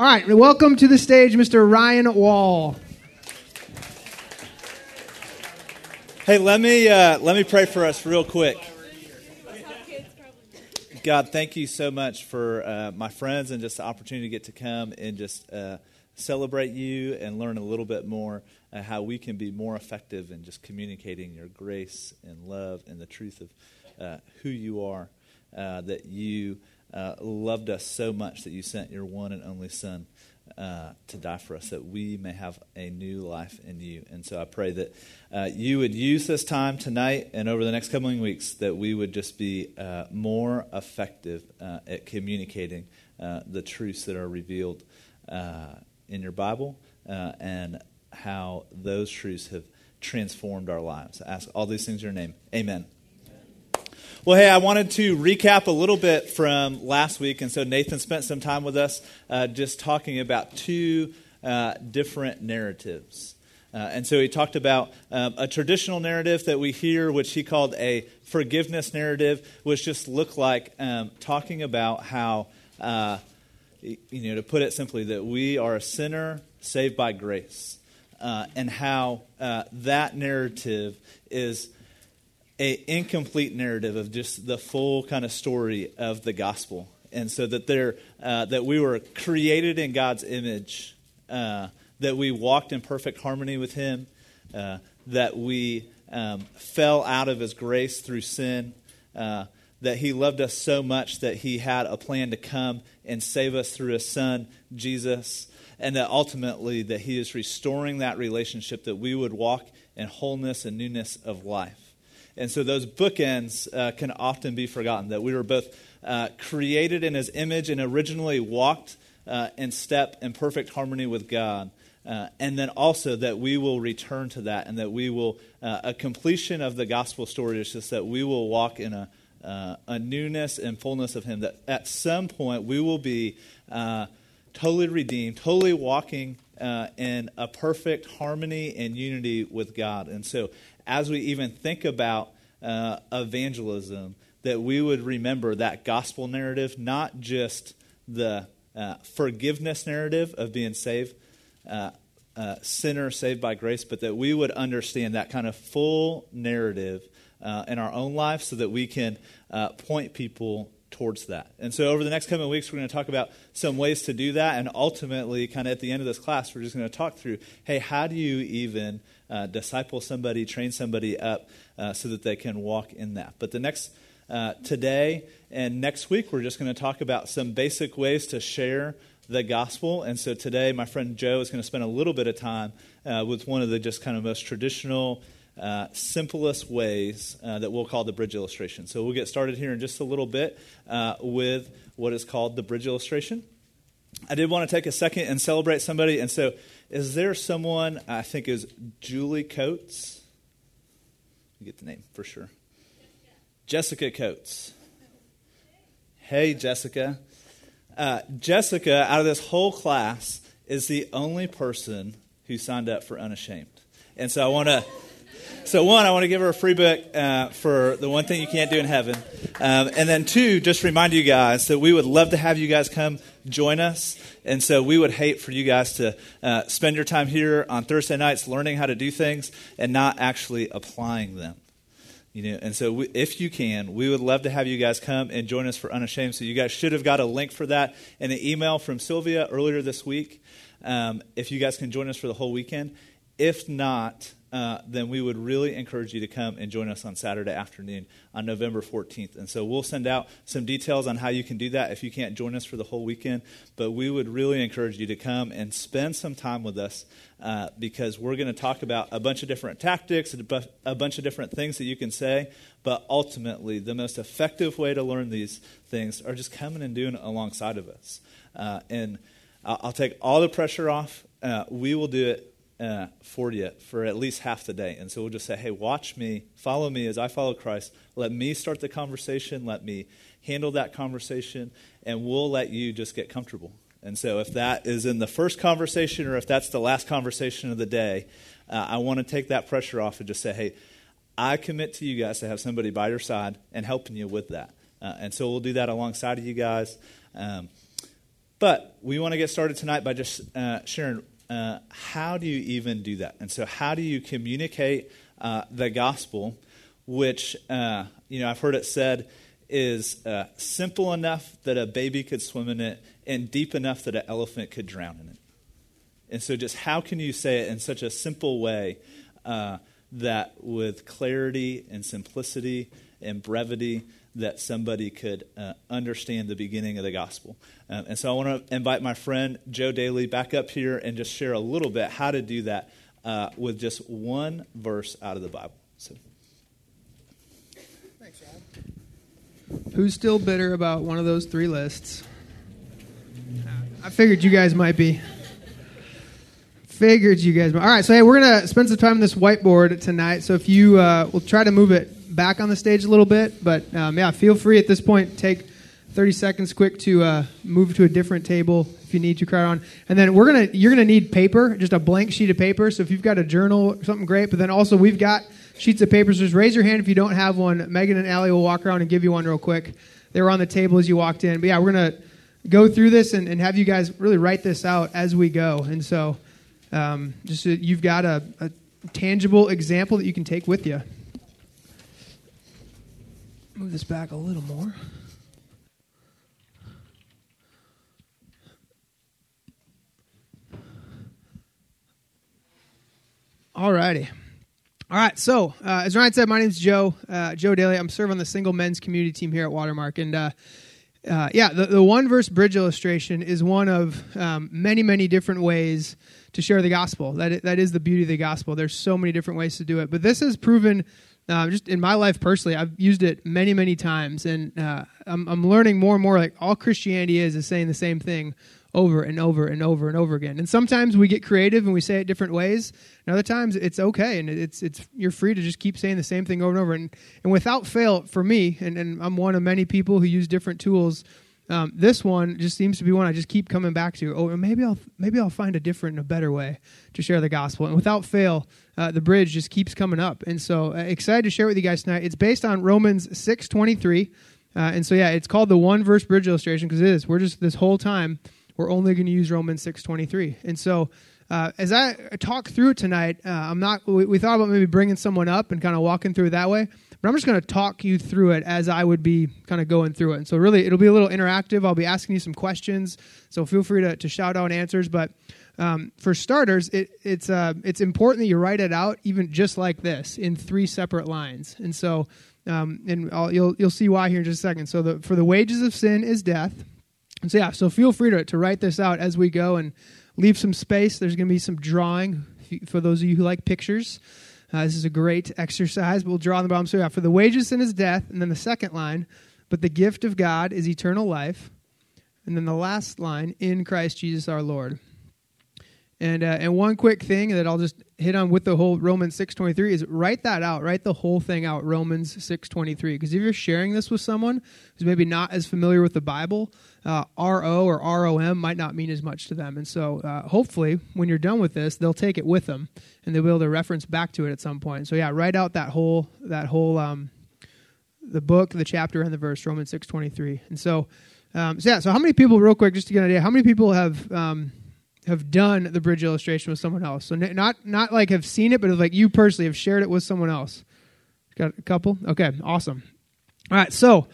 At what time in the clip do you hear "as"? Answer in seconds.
140.90-141.08, 277.06-277.18, 370.98-371.08, 375.14-375.34, 396.04-396.14, 451.78-451.90, 458.64-458.88, 479.18-479.36, 505.50-505.66, 509.08-509.22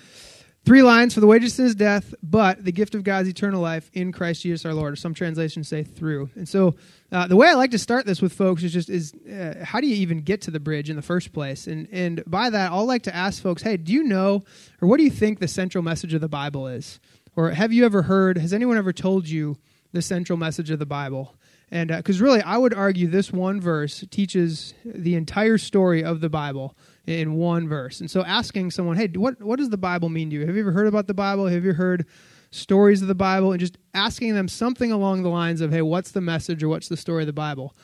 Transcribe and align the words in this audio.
three 0.65 0.83
lines 0.83 1.13
for 1.13 1.21
the 1.21 1.27
wages 1.27 1.53
of 1.53 1.57
sin 1.57 1.67
is 1.67 1.75
death, 1.75 2.15
but 2.23 2.65
the 2.65 2.73
gift 2.73 2.95
of 2.95 3.05
God's 3.05 3.29
eternal 3.29 3.61
life 3.61 3.91
in 3.93 4.13
Christ 4.13 4.43
Jesus 4.43 4.65
our 4.65 4.75
Lord. 4.75 4.93
Or 4.93 4.97
some 4.97 5.13
translations 5.13 5.69
say 5.69 5.83
through. 5.83 6.31
And 6.37 6.49
so 6.49 6.75
uh, 7.11 7.27
the 7.27 7.37
way 7.37 7.49
I 7.49 7.55
like 7.55 7.73
to 7.73 7.79
start 7.79 8.07
this 8.07 8.23
with 8.23 8.33
folks 8.33 8.63
is 8.63 8.73
just 8.73 8.89
is 8.89 9.13
uh, 9.15 9.65
how 9.65 9.81
do 9.81 9.89
you 9.89 9.97
even 9.97 10.21
get 10.21 10.43
to 10.43 10.51
the 10.51 10.61
bridge 10.61 10.89
in 10.89 10.97
the 10.97 11.03
first 11.03 11.33
place? 11.33 11.67
And 11.67 11.89
and 11.91 12.23
by 12.27 12.51
that, 12.51 12.71
I'll 12.71 12.87
like 12.87 13.03
to 13.05 13.15
ask 13.15 13.43
folks, 13.43 13.63
hey, 13.63 13.77
do 13.77 13.93
you 13.93 14.05
know 14.05 14.45
or 14.81 14.89
what 14.89 14.99
do 14.99 15.03
you 15.03 15.11
think 15.11 15.41
the 15.41 15.49
central 15.49 15.83
message 15.83 16.15
of 16.15 16.21
the 16.21 16.29
Bible 16.29 16.69
is? 16.69 17.01
Or 17.35 17.51
have 17.51 17.73
you 17.73 17.85
ever 17.85 18.03
heard? 18.03 18.39
Has 18.39 18.53
anyone 18.53 18.79
ever 18.79 18.93
told 18.93 19.29
you? 19.29 19.57
The 19.97 20.03
central 20.03 20.37
message 20.37 20.71
of 20.71 20.79
the 20.79 20.87
Bible. 20.87 21.35
And 21.71 21.89
because 21.89 22.21
uh, 22.21 22.25
really, 22.25 22.43
I 22.43 22.59
would 22.59 22.75
argue 22.75 23.09
this 23.09 23.33
one 23.33 23.61
verse 23.61 24.05
teaches 24.11 24.75
the 24.85 25.17
entire 25.17 25.59
story 25.59 26.05
of 26.05 26.21
the 26.21 26.29
Bible 26.29 26.77
in 27.07 27.35
one 27.35 27.69
verse. 27.69 28.01
And 28.01 28.11
so, 28.11 28.23
asking 28.23 28.71
someone, 28.71 28.97
hey, 28.97 29.09
what, 29.09 29.43
what 29.43 29.59
does 29.59 29.71
the 29.71 29.79
Bible 29.79 30.09
mean 30.09 30.31
to 30.31 30.37
you? 30.37 30.47
Have 30.47 30.55
you 30.55 30.61
ever 30.61 30.71
heard 30.71 30.87
about 30.87 31.09
the 31.09 31.15
Bible? 31.15 31.47
Have 31.47 31.65
you 31.65 31.73
heard 31.73 32.07
stories 32.53 33.03
of 33.03 33.09
the 33.09 33.17
Bible? 33.17 33.51
And 33.51 33.59
just 33.59 33.79
asking 33.95 34.35
them 34.35 34.47
something 34.47 34.93
along 34.93 35.25
the 35.25 35.29
lines 35.29 35.61
of, 35.61 35.73
hey, 35.73 35.83
what's 35.83 36.13
the 36.13 36.21
message 36.21 36.63
or 36.63 36.69
what's 36.69 36.89
the 36.89 36.97
story 36.97 37.25
of 37.25 37.27
the 37.27 37.33
Bible? 37.33 37.75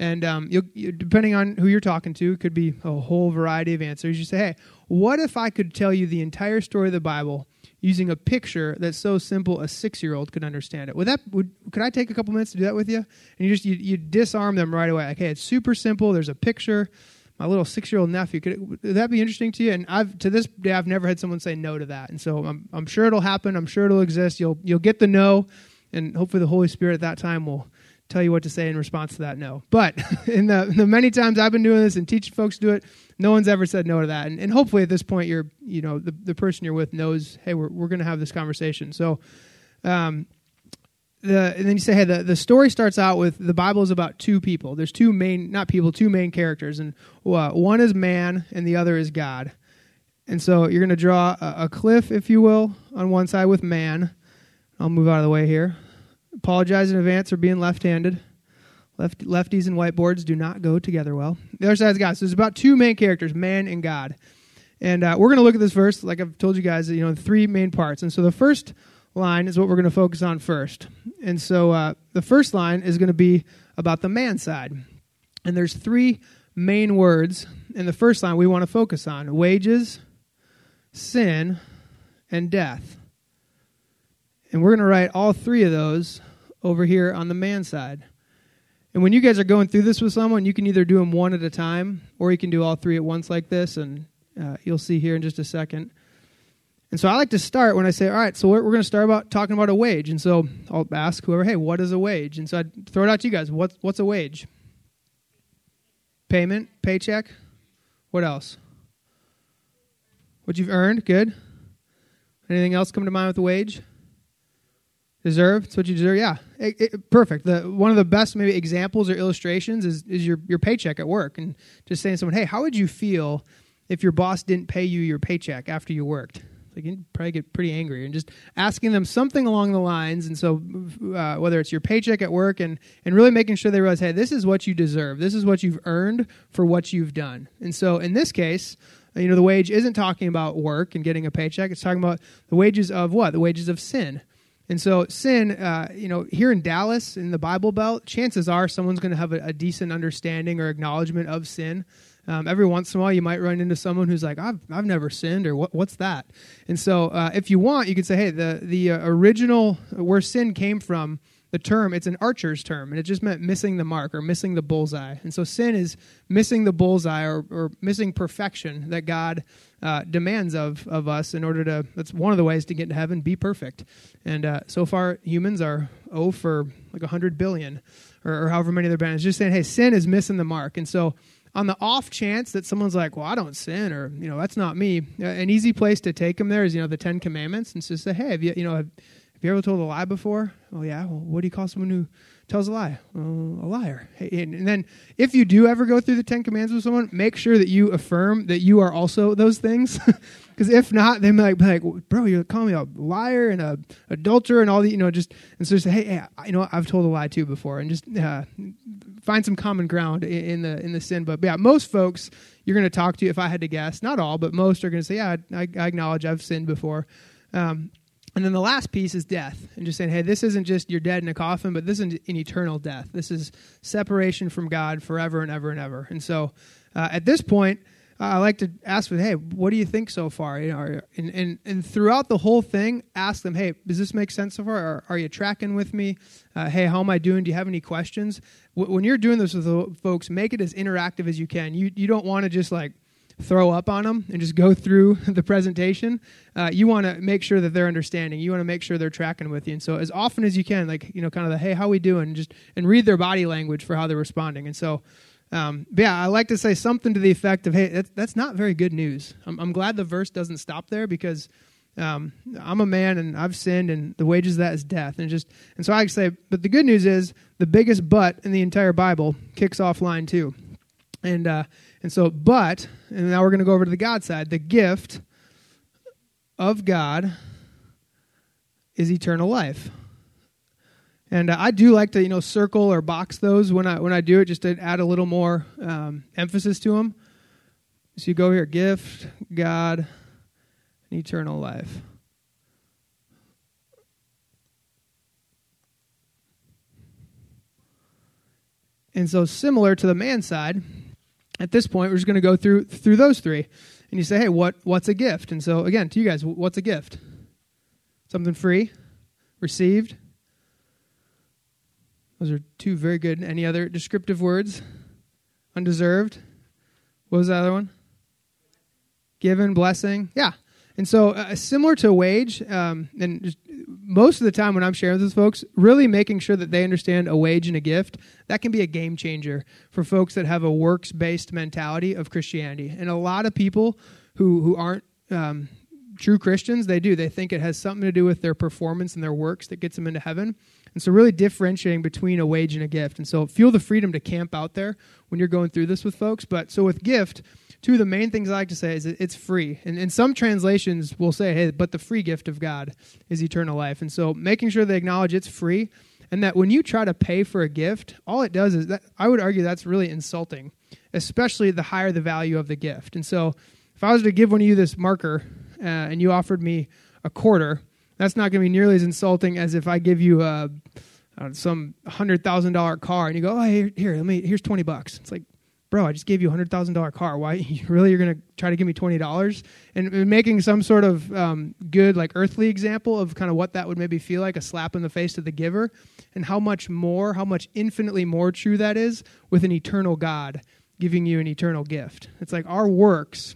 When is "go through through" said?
302.40-303.16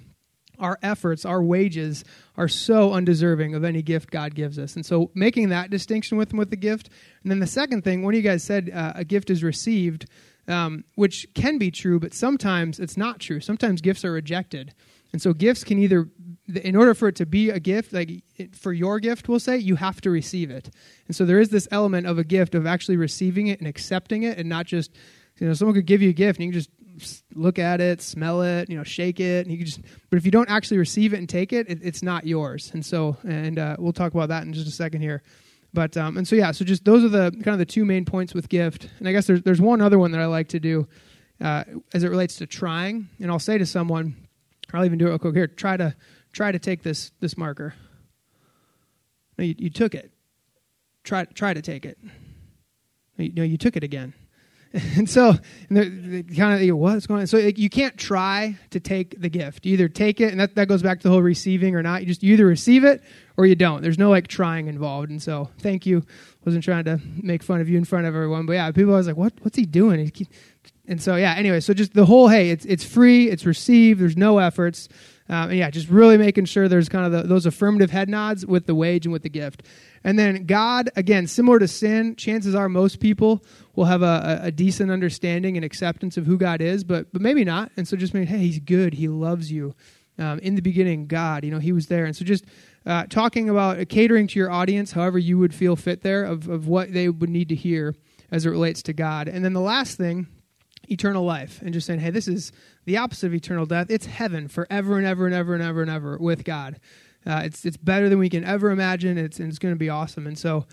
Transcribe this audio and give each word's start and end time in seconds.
our 0.62 0.78
efforts, 0.82 1.24
our 1.24 1.42
wages 1.42 2.04
are 2.36 2.48
so 2.48 2.92
undeserving 2.92 3.54
of 3.54 3.64
any 3.64 3.82
gift 3.82 4.10
God 4.10 4.34
gives 4.34 4.58
us. 4.58 4.76
And 4.76 4.86
so 4.86 5.10
making 5.14 5.50
that 5.50 5.70
distinction 5.70 6.16
with 6.16 6.32
with 6.32 6.50
the 6.50 6.56
gift. 6.56 6.88
And 7.22 7.30
then 7.30 7.40
the 7.40 7.46
second 7.46 7.82
thing, 7.82 8.02
one 8.02 8.14
of 8.14 8.16
you 8.16 8.22
guys 8.22 8.42
said 8.44 8.70
uh, 8.72 8.92
a 8.94 9.04
gift 9.04 9.28
is 9.28 9.42
received, 9.42 10.06
um, 10.48 10.84
which 10.94 11.26
can 11.34 11.58
be 11.58 11.70
true, 11.70 12.00
but 12.00 12.14
sometimes 12.14 12.80
it's 12.80 12.96
not 12.96 13.20
true. 13.20 13.40
Sometimes 13.40 13.80
gifts 13.80 14.04
are 14.04 14.12
rejected. 14.12 14.74
And 15.12 15.20
so 15.20 15.32
gifts 15.32 15.62
can 15.62 15.78
either, 15.78 16.08
in 16.54 16.74
order 16.74 16.94
for 16.94 17.08
it 17.08 17.16
to 17.16 17.26
be 17.26 17.50
a 17.50 17.60
gift, 17.60 17.92
like 17.92 18.22
for 18.52 18.72
your 18.72 18.98
gift, 18.98 19.28
we'll 19.28 19.40
say, 19.40 19.58
you 19.58 19.76
have 19.76 20.00
to 20.00 20.10
receive 20.10 20.50
it. 20.50 20.70
And 21.06 21.14
so 21.14 21.24
there 21.24 21.38
is 21.38 21.50
this 21.50 21.68
element 21.70 22.06
of 22.06 22.18
a 22.18 22.24
gift 22.24 22.54
of 22.54 22.66
actually 22.66 22.96
receiving 22.96 23.48
it 23.48 23.58
and 23.58 23.68
accepting 23.68 24.22
it 24.22 24.38
and 24.38 24.48
not 24.48 24.66
just, 24.66 24.90
you 25.38 25.46
know, 25.46 25.54
someone 25.54 25.74
could 25.74 25.86
give 25.86 26.02
you 26.02 26.10
a 26.10 26.14
gift 26.14 26.38
and 26.38 26.46
you 26.46 26.52
can 26.52 26.60
just 26.60 26.70
look 27.34 27.58
at 27.58 27.80
it, 27.80 28.00
smell 28.00 28.42
it, 28.42 28.68
you 28.68 28.76
know, 28.76 28.84
shake 28.84 29.20
it, 29.20 29.46
and 29.46 29.56
you 29.56 29.64
just. 29.64 29.80
But 30.10 30.18
if 30.18 30.24
you 30.24 30.30
don't 30.30 30.50
actually 30.50 30.78
receive 30.78 31.14
it 31.14 31.18
and 31.18 31.28
take 31.28 31.52
it, 31.52 31.68
it 31.68 31.78
it's 31.82 32.02
not 32.02 32.26
yours. 32.26 32.70
And 32.74 32.84
so, 32.84 33.16
and 33.26 33.58
uh, 33.58 33.76
we'll 33.78 33.92
talk 33.92 34.12
about 34.12 34.28
that 34.28 34.44
in 34.44 34.52
just 34.52 34.68
a 34.68 34.72
second 34.72 35.00
here. 35.00 35.22
But 35.74 35.96
um, 35.96 36.16
and 36.18 36.28
so 36.28 36.36
yeah, 36.36 36.50
so 36.52 36.64
just 36.64 36.84
those 36.84 37.02
are 37.02 37.08
the 37.08 37.30
kind 37.30 37.48
of 37.48 37.58
the 37.58 37.64
two 37.66 37.84
main 37.84 38.04
points 38.04 38.34
with 38.34 38.48
gift. 38.48 38.88
And 38.98 39.08
I 39.08 39.12
guess 39.12 39.26
there's 39.26 39.42
there's 39.42 39.60
one 39.60 39.80
other 39.80 39.98
one 39.98 40.12
that 40.12 40.20
I 40.20 40.26
like 40.26 40.48
to 40.48 40.60
do 40.60 40.86
uh, 41.40 41.64
as 41.94 42.04
it 42.04 42.08
relates 42.08 42.36
to 42.36 42.46
trying. 42.46 43.08
And 43.20 43.30
I'll 43.30 43.38
say 43.38 43.58
to 43.58 43.66
someone, 43.66 44.16
I'll 44.72 44.84
even 44.84 44.98
do 44.98 45.06
it 45.06 45.10
real 45.10 45.18
quick 45.18 45.34
here. 45.34 45.46
Try 45.46 45.76
to 45.78 45.94
try 46.32 46.52
to 46.52 46.58
take 46.58 46.82
this 46.82 47.12
this 47.20 47.38
marker. 47.38 47.74
No, 49.38 49.44
you, 49.44 49.54
you 49.56 49.70
took 49.70 49.94
it. 49.94 50.12
Try 51.04 51.24
try 51.24 51.54
to 51.54 51.62
take 51.62 51.86
it. 51.86 51.98
No, 53.16 53.24
you, 53.24 53.32
no, 53.34 53.42
you 53.42 53.56
took 53.56 53.76
it 53.76 53.84
again. 53.84 54.12
and 54.96 55.08
so 55.08 55.34
and 55.68 56.34
kind 56.34 56.54
of 56.54 56.62
you 56.62 56.74
what's 56.74 57.06
going 57.06 57.20
on? 57.20 57.26
So 57.26 57.38
like, 57.38 57.58
you 57.58 57.68
can't 57.68 57.96
try 57.98 58.56
to 58.70 58.80
take 58.80 59.20
the 59.20 59.28
gift. 59.28 59.66
You 59.66 59.74
either 59.74 59.88
take 59.88 60.18
it 60.20 60.30
and 60.30 60.40
that, 60.40 60.54
that 60.54 60.66
goes 60.66 60.82
back 60.82 61.00
to 61.00 61.02
the 61.04 61.10
whole 61.10 61.20
receiving 61.20 61.74
or 61.74 61.82
not. 61.82 62.00
You 62.00 62.06
just 62.06 62.22
you 62.22 62.32
either 62.32 62.46
receive 62.46 62.84
it 62.84 63.02
or 63.36 63.44
you 63.44 63.54
don't. 63.54 63.82
There's 63.82 63.98
no 63.98 64.08
like 64.08 64.28
trying 64.28 64.68
involved. 64.68 65.10
And 65.10 65.22
so 65.22 65.50
thank 65.58 65.84
you. 65.84 66.04
Wasn't 66.46 66.64
trying 66.64 66.84
to 66.84 67.00
make 67.22 67.42
fun 67.42 67.60
of 67.60 67.68
you 67.68 67.76
in 67.76 67.84
front 67.84 68.06
of 68.06 68.14
everyone 68.14 68.46
but 68.46 68.54
yeah 68.54 68.70
people 68.72 68.92
always 68.92 69.06
like 69.06 69.16
what 69.16 69.34
what's 69.42 69.56
he 69.56 69.66
doing? 69.66 70.10
And 70.88 71.02
so 71.02 71.16
yeah 71.16 71.34
anyway 71.36 71.60
so 71.60 71.74
just 71.74 71.92
the 71.92 72.06
whole 72.06 72.28
hey 72.28 72.50
it's 72.50 72.64
it's 72.64 72.84
free 72.84 73.28
it's 73.28 73.44
received 73.44 74.00
there's 74.00 74.16
no 74.16 74.38
efforts. 74.38 74.88
Um, 75.28 75.50
and 75.50 75.58
yeah 75.58 75.70
just 75.70 75.88
really 75.90 76.16
making 76.16 76.46
sure 76.46 76.66
there's 76.66 76.88
kind 76.88 77.04
of 77.04 77.12
the, 77.12 77.28
those 77.28 77.44
affirmative 77.44 77.90
head 77.90 78.08
nods 78.08 78.46
with 78.46 78.64
the 78.64 78.74
wage 78.74 79.04
and 79.04 79.12
with 79.12 79.22
the 79.22 79.28
gift 79.28 79.64
and 80.04 80.18
then 80.18 80.46
God, 80.46 80.90
again, 80.96 81.26
similar 81.26 81.58
to 81.58 81.68
sin, 81.68 82.16
chances 82.16 82.54
are 82.54 82.68
most 82.68 83.00
people 83.00 83.44
will 83.74 83.84
have 83.84 84.02
a, 84.02 84.40
a, 84.42 84.50
decent 84.50 84.90
understanding 84.90 85.56
and 85.56 85.64
acceptance 85.64 86.16
of 86.16 86.26
who 86.26 86.36
God 86.36 86.60
is, 86.60 86.84
but 86.84 87.12
but 87.12 87.22
maybe 87.22 87.44
not. 87.44 87.70
And 87.76 87.86
so 87.86 87.96
just 87.96 88.12
maybe, 88.12 88.26
hey, 88.26 88.38
He's 88.38 88.58
good. 88.58 88.94
He 88.94 89.08
loves 89.08 89.50
you. 89.50 89.74
Um, 90.18 90.40
in 90.40 90.56
the 90.56 90.62
beginning, 90.62 91.06
God, 91.06 91.44
you 91.44 91.50
know, 91.50 91.58
He 91.58 91.72
was 91.72 91.86
there. 91.86 92.04
And 92.04 92.14
so 92.14 92.24
just 92.24 92.44
uh, 92.84 93.06
talking 93.08 93.48
about 93.48 93.80
uh, 93.80 93.84
catering 93.84 94.26
to 94.26 94.38
your 94.38 94.50
audience, 94.50 94.92
however 94.92 95.18
you 95.18 95.38
would 95.38 95.54
feel 95.54 95.76
fit 95.76 96.02
there, 96.02 96.24
of, 96.24 96.48
of 96.48 96.66
what 96.66 96.92
they 96.92 97.08
would 97.08 97.30
need 97.30 97.48
to 97.48 97.54
hear 97.54 97.94
as 98.30 98.44
it 98.44 98.50
relates 98.50 98.82
to 98.82 98.92
God. 98.92 99.28
And 99.28 99.44
then 99.44 99.52
the 99.52 99.60
last 99.60 99.96
thing, 99.96 100.26
eternal 100.88 101.24
life, 101.24 101.60
and 101.62 101.72
just 101.72 101.86
saying, 101.86 102.00
hey, 102.00 102.10
this 102.10 102.28
is 102.28 102.52
the 102.84 102.96
opposite 102.96 103.28
of 103.28 103.34
eternal 103.34 103.66
death. 103.66 103.86
It's 103.90 104.06
heaven 104.06 104.48
forever 104.48 104.98
and 104.98 105.06
ever 105.06 105.26
and 105.26 105.34
ever 105.34 105.54
and 105.54 105.62
ever 105.62 105.82
and 105.82 105.90
ever 105.90 106.18
with 106.18 106.44
God. 106.44 106.80
Uh, 107.26 107.42
it's 107.44 107.64
it's 107.64 107.76
better 107.76 108.08
than 108.08 108.18
we 108.18 108.28
can 108.28 108.44
ever 108.44 108.70
imagine. 108.70 109.18
It's 109.18 109.38
and 109.38 109.48
it's 109.48 109.58
going 109.58 109.74
to 109.74 109.78
be 109.78 109.88
awesome. 109.88 110.26
And 110.26 110.38
so, 110.38 110.66